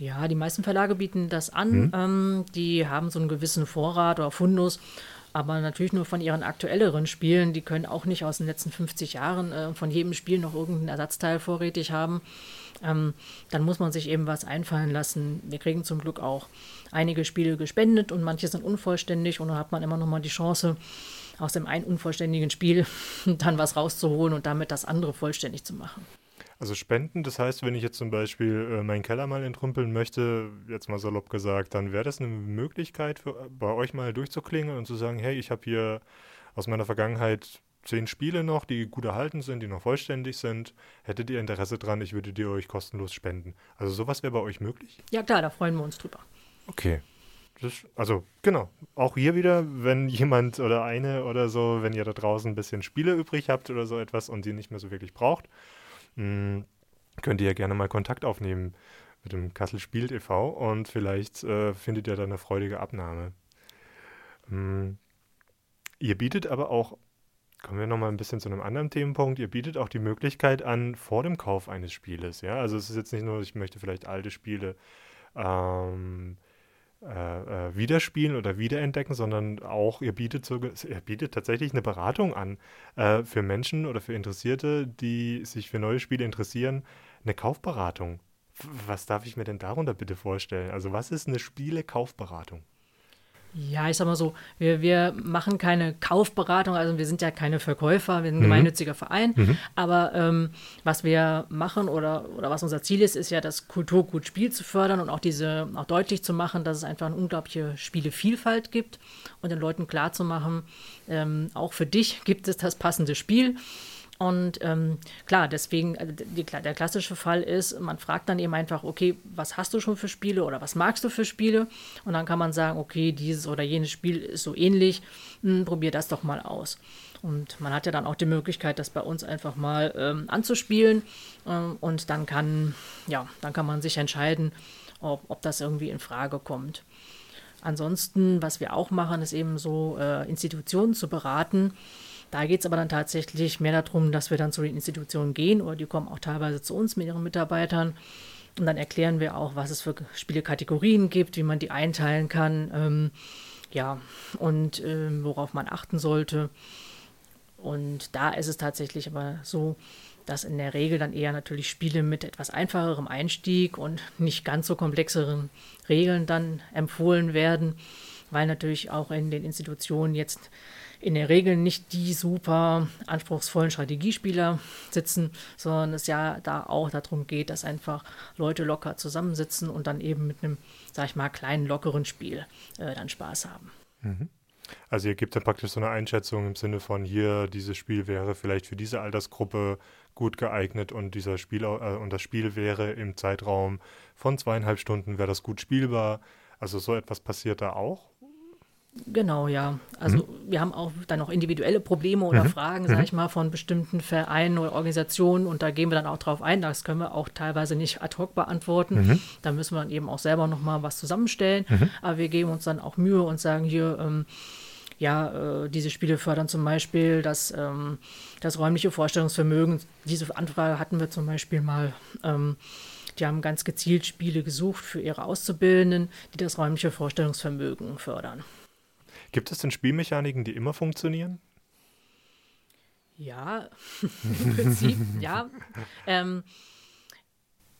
Ja, 0.00 0.26
die 0.28 0.34
meisten 0.34 0.62
Verlage 0.62 0.94
bieten 0.94 1.28
das 1.28 1.50
an. 1.50 1.72
Hm. 1.72 1.92
Ähm, 1.94 2.44
die 2.54 2.88
haben 2.88 3.10
so 3.10 3.18
einen 3.18 3.28
gewissen 3.28 3.66
Vorrat 3.66 4.18
oder 4.18 4.30
Fundus, 4.30 4.80
aber 5.34 5.60
natürlich 5.60 5.92
nur 5.92 6.06
von 6.06 6.22
ihren 6.22 6.42
aktuelleren 6.42 7.06
Spielen. 7.06 7.52
Die 7.52 7.60
können 7.60 7.84
auch 7.84 8.06
nicht 8.06 8.24
aus 8.24 8.38
den 8.38 8.46
letzten 8.46 8.72
50 8.72 9.12
Jahren 9.12 9.52
äh, 9.52 9.74
von 9.74 9.90
jedem 9.90 10.14
Spiel 10.14 10.38
noch 10.38 10.54
irgendeinen 10.54 10.88
Ersatzteil 10.88 11.38
vorrätig 11.38 11.92
haben. 11.92 12.22
Ähm, 12.82 13.12
dann 13.50 13.62
muss 13.62 13.78
man 13.78 13.92
sich 13.92 14.08
eben 14.08 14.26
was 14.26 14.46
einfallen 14.46 14.90
lassen. 14.90 15.42
Wir 15.44 15.58
kriegen 15.58 15.84
zum 15.84 15.98
Glück 15.98 16.18
auch 16.18 16.46
einige 16.90 17.26
Spiele 17.26 17.58
gespendet 17.58 18.10
und 18.10 18.22
manche 18.22 18.48
sind 18.48 18.64
unvollständig 18.64 19.38
und 19.38 19.48
dann 19.48 19.58
hat 19.58 19.70
man 19.70 19.82
immer 19.82 19.98
noch 19.98 20.06
mal 20.06 20.20
die 20.20 20.30
Chance, 20.30 20.78
aus 21.38 21.52
dem 21.52 21.66
einen 21.66 21.84
unvollständigen 21.84 22.48
Spiel 22.48 22.86
dann 23.26 23.58
was 23.58 23.76
rauszuholen 23.76 24.32
und 24.32 24.46
damit 24.46 24.70
das 24.70 24.86
andere 24.86 25.12
vollständig 25.12 25.62
zu 25.64 25.74
machen. 25.74 26.06
Also 26.60 26.74
Spenden, 26.74 27.22
das 27.22 27.38
heißt, 27.38 27.62
wenn 27.62 27.74
ich 27.74 27.82
jetzt 27.82 27.96
zum 27.96 28.10
Beispiel 28.10 28.68
äh, 28.70 28.82
meinen 28.82 29.02
Keller 29.02 29.26
mal 29.26 29.42
entrümpeln 29.42 29.94
möchte, 29.94 30.50
jetzt 30.68 30.90
mal 30.90 30.98
salopp 30.98 31.30
gesagt, 31.30 31.74
dann 31.74 31.90
wäre 31.90 32.04
das 32.04 32.20
eine 32.20 32.28
Möglichkeit 32.28 33.18
für, 33.18 33.48
bei 33.50 33.72
euch 33.72 33.94
mal 33.94 34.12
durchzuklingen 34.12 34.76
und 34.76 34.84
zu 34.84 34.94
sagen, 34.94 35.18
hey, 35.18 35.38
ich 35.38 35.50
habe 35.50 35.62
hier 35.64 36.02
aus 36.54 36.66
meiner 36.66 36.84
Vergangenheit 36.84 37.62
zehn 37.82 38.06
Spiele 38.06 38.44
noch, 38.44 38.66
die 38.66 38.86
gut 38.86 39.06
erhalten 39.06 39.40
sind, 39.40 39.60
die 39.60 39.68
noch 39.68 39.80
vollständig 39.80 40.36
sind. 40.36 40.74
Hättet 41.02 41.30
ihr 41.30 41.40
Interesse 41.40 41.78
dran, 41.78 42.02
ich 42.02 42.12
würde 42.12 42.34
die 42.34 42.44
euch 42.44 42.68
kostenlos 42.68 43.14
spenden. 43.14 43.54
Also 43.78 43.94
sowas 43.94 44.22
wäre 44.22 44.32
bei 44.32 44.40
euch 44.40 44.60
möglich? 44.60 44.98
Ja 45.10 45.22
klar, 45.22 45.40
da 45.40 45.48
freuen 45.48 45.74
wir 45.76 45.82
uns 45.84 45.96
drüber. 45.96 46.18
Okay. 46.66 47.00
Das, 47.62 47.72
also 47.94 48.24
genau, 48.42 48.70
auch 48.94 49.16
hier 49.16 49.34
wieder, 49.34 49.64
wenn 49.66 50.08
jemand 50.08 50.60
oder 50.60 50.84
eine 50.84 51.24
oder 51.24 51.48
so, 51.48 51.78
wenn 51.82 51.94
ihr 51.94 52.04
da 52.04 52.12
draußen 52.12 52.50
ein 52.50 52.54
bisschen 52.54 52.82
Spiele 52.82 53.14
übrig 53.14 53.48
habt 53.48 53.70
oder 53.70 53.86
so 53.86 53.98
etwas 53.98 54.28
und 54.28 54.44
die 54.44 54.52
nicht 54.52 54.70
mehr 54.70 54.80
so 54.80 54.90
wirklich 54.90 55.12
braucht, 55.12 55.48
hm, 56.16 56.64
könnt 57.22 57.40
ihr 57.40 57.48
ja 57.48 57.52
gerne 57.52 57.74
mal 57.74 57.88
Kontakt 57.88 58.24
aufnehmen 58.24 58.74
mit 59.22 59.32
dem 59.32 59.52
Kassel 59.54 59.78
Spielt 59.78 60.12
e.V. 60.12 60.48
und 60.48 60.88
vielleicht 60.88 61.44
äh, 61.44 61.74
findet 61.74 62.08
ihr 62.08 62.16
da 62.16 62.24
eine 62.24 62.38
freudige 62.38 62.80
Abnahme. 62.80 63.32
Mh, 64.48 64.94
ihr 65.98 66.16
bietet 66.16 66.46
aber 66.46 66.70
auch, 66.70 66.96
kommen 67.62 67.78
wir 67.78 67.86
nochmal 67.86 68.10
ein 68.10 68.16
bisschen 68.16 68.40
zu 68.40 68.48
einem 68.48 68.62
anderen 68.62 68.90
Themenpunkt, 68.90 69.38
ihr 69.38 69.50
bietet 69.50 69.76
auch 69.76 69.88
die 69.88 69.98
Möglichkeit 69.98 70.62
an, 70.62 70.94
vor 70.94 71.22
dem 71.22 71.36
Kauf 71.36 71.68
eines 71.68 71.92
Spieles, 71.92 72.40
ja, 72.40 72.56
also 72.56 72.76
es 72.76 72.90
ist 72.90 72.96
jetzt 72.96 73.12
nicht 73.12 73.24
nur, 73.24 73.40
ich 73.40 73.54
möchte 73.54 73.78
vielleicht 73.78 74.06
alte 74.06 74.30
Spiele 74.30 74.76
ähm, 75.36 76.38
äh, 77.02 77.68
äh, 77.68 77.76
wiederspielen 77.76 78.36
oder 78.36 78.58
wiederentdecken, 78.58 79.14
sondern 79.14 79.60
auch, 79.60 80.02
ihr 80.02 80.14
bietet, 80.14 80.44
so, 80.44 80.60
ihr 80.62 81.00
bietet 81.00 81.32
tatsächlich 81.32 81.72
eine 81.72 81.80
Beratung 81.80 82.34
an 82.34 82.58
äh, 82.96 83.24
für 83.24 83.42
Menschen 83.42 83.86
oder 83.86 84.02
für 84.02 84.12
Interessierte, 84.12 84.86
die 84.86 85.44
sich 85.46 85.70
für 85.70 85.78
neue 85.78 85.98
Spiele 85.98 86.24
interessieren, 86.26 86.84
eine 87.24 87.32
Kaufberatung. 87.32 88.20
Was 88.86 89.06
darf 89.06 89.24
ich 89.24 89.36
mir 89.38 89.44
denn 89.44 89.58
darunter 89.58 89.94
bitte 89.94 90.14
vorstellen? 90.14 90.70
Also 90.72 90.92
was 90.92 91.10
ist 91.10 91.26
eine 91.26 91.38
Spiele-Kaufberatung? 91.38 92.64
Ja, 93.54 93.88
ich 93.88 93.96
sag 93.96 94.06
mal 94.06 94.14
so, 94.14 94.34
wir, 94.58 94.80
wir 94.80 95.12
machen 95.20 95.58
keine 95.58 95.94
Kaufberatung, 95.94 96.76
also 96.76 96.98
wir 96.98 97.06
sind 97.06 97.20
ja 97.20 97.32
keine 97.32 97.58
Verkäufer, 97.58 98.22
wir 98.22 98.30
sind 98.30 98.36
ein 98.36 98.38
mhm. 98.38 98.44
gemeinnütziger 98.44 98.94
Verein, 98.94 99.32
mhm. 99.34 99.58
aber 99.74 100.12
ähm, 100.14 100.50
was 100.84 101.02
wir 101.02 101.46
machen 101.48 101.88
oder, 101.88 102.28
oder 102.36 102.48
was 102.48 102.62
unser 102.62 102.82
Ziel 102.82 103.02
ist, 103.02 103.16
ist 103.16 103.30
ja 103.30 103.40
das 103.40 103.66
Kulturgutspiel 103.66 104.52
zu 104.52 104.62
fördern 104.62 105.00
und 105.00 105.10
auch 105.10 105.18
diese, 105.18 105.68
auch 105.74 105.84
deutlich 105.84 106.22
zu 106.22 106.32
machen, 106.32 106.62
dass 106.62 106.76
es 106.76 106.84
einfach 106.84 107.06
eine 107.06 107.16
unglaubliche 107.16 107.76
Spielevielfalt 107.76 108.70
gibt 108.70 109.00
und 109.42 109.50
den 109.50 109.58
Leuten 109.58 109.88
klarzumachen, 109.88 110.62
ähm, 111.08 111.50
auch 111.54 111.72
für 111.72 111.86
dich 111.86 112.22
gibt 112.24 112.46
es 112.46 112.56
das 112.56 112.76
passende 112.76 113.16
Spiel 113.16 113.56
und 114.20 114.58
ähm, 114.60 114.98
klar, 115.24 115.48
deswegen, 115.48 115.96
also 115.96 116.12
die, 116.12 116.44
der 116.44 116.74
klassische 116.74 117.16
Fall 117.16 117.42
ist, 117.42 117.80
man 117.80 117.96
fragt 117.96 118.28
dann 118.28 118.38
eben 118.38 118.52
einfach, 118.52 118.84
okay, 118.84 119.16
was 119.24 119.56
hast 119.56 119.72
du 119.72 119.80
schon 119.80 119.96
für 119.96 120.08
Spiele 120.08 120.44
oder 120.44 120.60
was 120.60 120.74
magst 120.74 121.02
du 121.04 121.08
für 121.08 121.24
Spiele? 121.24 121.68
Und 122.04 122.12
dann 122.12 122.26
kann 122.26 122.38
man 122.38 122.52
sagen, 122.52 122.78
okay, 122.78 123.12
dieses 123.12 123.46
oder 123.46 123.62
jenes 123.62 123.90
Spiel 123.90 124.18
ist 124.18 124.42
so 124.42 124.54
ähnlich, 124.54 125.00
hm, 125.42 125.64
probier 125.64 125.90
das 125.90 126.08
doch 126.08 126.22
mal 126.22 126.38
aus. 126.38 126.76
Und 127.22 127.58
man 127.62 127.72
hat 127.72 127.86
ja 127.86 127.92
dann 127.92 128.04
auch 128.04 128.14
die 128.14 128.26
Möglichkeit, 128.26 128.78
das 128.78 128.90
bei 128.90 129.00
uns 129.00 129.24
einfach 129.24 129.56
mal 129.56 129.94
ähm, 129.96 130.24
anzuspielen. 130.28 131.00
Ähm, 131.46 131.78
und 131.80 132.10
dann 132.10 132.26
kann, 132.26 132.74
ja, 133.06 133.26
dann 133.40 133.54
kann 133.54 133.64
man 133.64 133.80
sich 133.80 133.96
entscheiden, 133.96 134.52
ob, 135.00 135.22
ob 135.28 135.40
das 135.40 135.62
irgendwie 135.62 135.88
in 135.88 135.98
Frage 135.98 136.38
kommt. 136.38 136.82
Ansonsten, 137.62 138.42
was 138.42 138.60
wir 138.60 138.74
auch 138.74 138.90
machen, 138.90 139.22
ist 139.22 139.32
eben 139.32 139.56
so 139.56 139.96
äh, 139.98 140.28
Institutionen 140.28 140.92
zu 140.92 141.08
beraten 141.08 141.72
da 142.30 142.46
geht 142.46 142.60
es 142.60 142.66
aber 142.66 142.76
dann 142.76 142.88
tatsächlich 142.88 143.60
mehr 143.60 143.82
darum, 143.82 144.12
dass 144.12 144.30
wir 144.30 144.38
dann 144.38 144.52
zu 144.52 144.62
den 144.62 144.74
Institutionen 144.74 145.34
gehen 145.34 145.60
oder 145.60 145.76
die 145.76 145.86
kommen 145.86 146.08
auch 146.08 146.18
teilweise 146.18 146.62
zu 146.62 146.74
uns 146.74 146.96
mit 146.96 147.06
ihren 147.06 147.22
Mitarbeitern. 147.22 147.96
Und 148.58 148.66
dann 148.66 148.76
erklären 148.76 149.20
wir 149.20 149.36
auch, 149.36 149.54
was 149.54 149.70
es 149.70 149.80
für 149.80 149.94
Spielekategorien 150.14 151.08
gibt, 151.10 151.36
wie 151.36 151.42
man 151.42 151.58
die 151.58 151.70
einteilen 151.70 152.28
kann, 152.28 152.70
ähm, 152.74 153.10
ja, 153.72 154.00
und 154.38 154.82
ähm, 154.84 155.24
worauf 155.24 155.54
man 155.54 155.68
achten 155.68 155.98
sollte. 155.98 156.50
Und 157.56 158.14
da 158.14 158.30
ist 158.30 158.48
es 158.48 158.56
tatsächlich 158.56 159.06
aber 159.06 159.38
so, 159.42 159.76
dass 160.26 160.44
in 160.44 160.58
der 160.58 160.74
Regel 160.74 160.98
dann 160.98 161.12
eher 161.12 161.32
natürlich 161.32 161.68
Spiele 161.68 162.02
mit 162.02 162.24
etwas 162.24 162.50
einfacherem 162.50 163.08
Einstieg 163.08 163.78
und 163.78 164.02
nicht 164.18 164.44
ganz 164.44 164.66
so 164.66 164.76
komplexeren 164.76 165.50
Regeln 165.88 166.26
dann 166.26 166.60
empfohlen 166.72 167.34
werden, 167.34 167.74
weil 168.30 168.46
natürlich 168.46 168.90
auch 168.90 169.10
in 169.10 169.30
den 169.30 169.44
Institutionen 169.44 170.14
jetzt 170.14 170.50
in 171.00 171.14
der 171.14 171.28
Regel 171.28 171.56
nicht 171.56 171.92
die 171.92 172.12
super 172.12 172.88
anspruchsvollen 173.06 173.70
Strategiespieler 173.70 174.58
sitzen, 174.90 175.30
sondern 175.56 175.94
es 175.94 176.06
ja 176.06 176.40
da 176.40 176.64
auch 176.64 176.90
darum 176.90 177.26
geht, 177.26 177.50
dass 177.50 177.64
einfach 177.64 178.04
Leute 178.36 178.64
locker 178.64 178.96
zusammensitzen 178.96 179.70
und 179.70 179.86
dann 179.86 180.00
eben 180.00 180.26
mit 180.26 180.42
einem, 180.42 180.58
sag 180.92 181.06
ich 181.06 181.16
mal, 181.16 181.30
kleinen, 181.30 181.66
lockeren 181.66 182.04
Spiel 182.04 182.46
äh, 182.78 182.94
dann 182.94 183.08
Spaß 183.08 183.46
haben. 183.46 183.70
Mhm. 184.02 184.28
Also 184.88 185.08
ihr 185.08 185.14
gebt 185.14 185.34
dann 185.34 185.42
praktisch 185.42 185.72
so 185.72 185.80
eine 185.80 185.90
Einschätzung 185.90 186.46
im 186.46 186.54
Sinne 186.54 186.80
von 186.80 187.04
hier, 187.04 187.46
dieses 187.48 187.76
Spiel 187.76 188.06
wäre 188.06 188.34
vielleicht 188.34 188.66
für 188.66 188.76
diese 188.76 189.00
Altersgruppe 189.00 189.78
gut 190.14 190.36
geeignet 190.36 190.92
und 190.92 191.14
dieser 191.14 191.38
Spiel 191.38 191.64
äh, 191.64 191.66
und 191.66 192.12
das 192.12 192.22
Spiel 192.22 192.56
wäre 192.56 192.92
im 192.92 193.16
Zeitraum 193.16 193.80
von 194.14 194.38
zweieinhalb 194.38 194.78
Stunden 194.78 195.18
wäre 195.18 195.28
das 195.28 195.42
gut 195.42 195.60
spielbar. 195.60 196.20
Also 196.58 196.78
so 196.78 196.94
etwas 196.94 197.20
passiert 197.20 197.62
da 197.62 197.72
auch? 197.72 198.10
Genau, 199.06 199.46
ja. 199.46 199.78
Also 200.00 200.18
mhm. 200.18 200.24
wir 200.48 200.60
haben 200.60 200.74
auch 200.74 200.90
dann 201.06 201.20
noch 201.20 201.30
individuelle 201.30 201.78
Probleme 201.78 202.24
oder 202.24 202.42
mhm. 202.42 202.48
Fragen, 202.48 202.86
sage 202.88 202.98
mhm. 202.98 203.04
ich 203.04 203.12
mal, 203.12 203.28
von 203.28 203.50
bestimmten 203.50 204.00
Vereinen 204.00 204.58
oder 204.58 204.72
Organisationen 204.72 205.46
und 205.46 205.62
da 205.62 205.70
gehen 205.70 205.90
wir 205.90 205.94
dann 205.94 206.06
auch 206.06 206.18
drauf 206.18 206.42
ein. 206.42 206.60
Das 206.60 206.82
können 206.82 206.98
wir 206.98 207.14
auch 207.14 207.28
teilweise 207.28 207.76
nicht 207.76 208.02
ad 208.02 208.16
hoc 208.18 208.34
beantworten. 208.34 209.06
Mhm. 209.06 209.20
Da 209.42 209.52
müssen 209.52 209.76
wir 209.76 209.82
dann 209.82 209.90
eben 209.90 210.08
auch 210.08 210.18
selber 210.18 210.48
nochmal 210.48 210.82
was 210.82 210.98
zusammenstellen. 210.98 211.66
Mhm. 211.68 211.90
Aber 212.02 212.18
wir 212.18 212.28
geben 212.28 212.50
uns 212.50 212.64
dann 212.64 212.80
auch 212.80 212.96
Mühe 212.96 213.22
und 213.22 213.38
sagen 213.38 213.64
hier, 213.64 213.96
ähm, 214.00 214.26
ja, 214.98 215.64
äh, 215.64 215.68
diese 215.70 215.88
Spiele 215.90 216.18
fördern 216.18 216.48
zum 216.48 216.64
Beispiel 216.64 217.22
das, 217.22 217.54
ähm, 217.56 217.98
das 218.40 218.58
räumliche 218.58 218.90
Vorstellungsvermögen. 218.90 219.80
Diese 220.04 220.36
Anfrage 220.36 220.80
hatten 220.80 220.98
wir 220.98 221.10
zum 221.10 221.26
Beispiel 221.26 221.60
mal. 221.60 221.92
Ähm, 222.24 222.56
die 223.18 223.26
haben 223.26 223.42
ganz 223.42 223.64
gezielt 223.64 224.06
Spiele 224.06 224.42
gesucht 224.42 224.82
für 224.82 225.00
ihre 225.00 225.24
Auszubildenden, 225.24 226.08
die 226.32 226.38
das 226.38 226.58
räumliche 226.58 226.90
Vorstellungsvermögen 226.90 227.98
fördern. 227.98 228.44
Gibt 229.32 229.52
es 229.52 229.58
denn 229.58 229.70
Spielmechaniken, 229.70 230.44
die 230.44 230.54
immer 230.54 230.72
funktionieren? 230.72 231.40
Ja, 233.16 233.68
im 234.24 234.56
Prinzip, 234.56 234.98
ja. 235.20 235.50
Ähm, 236.06 236.42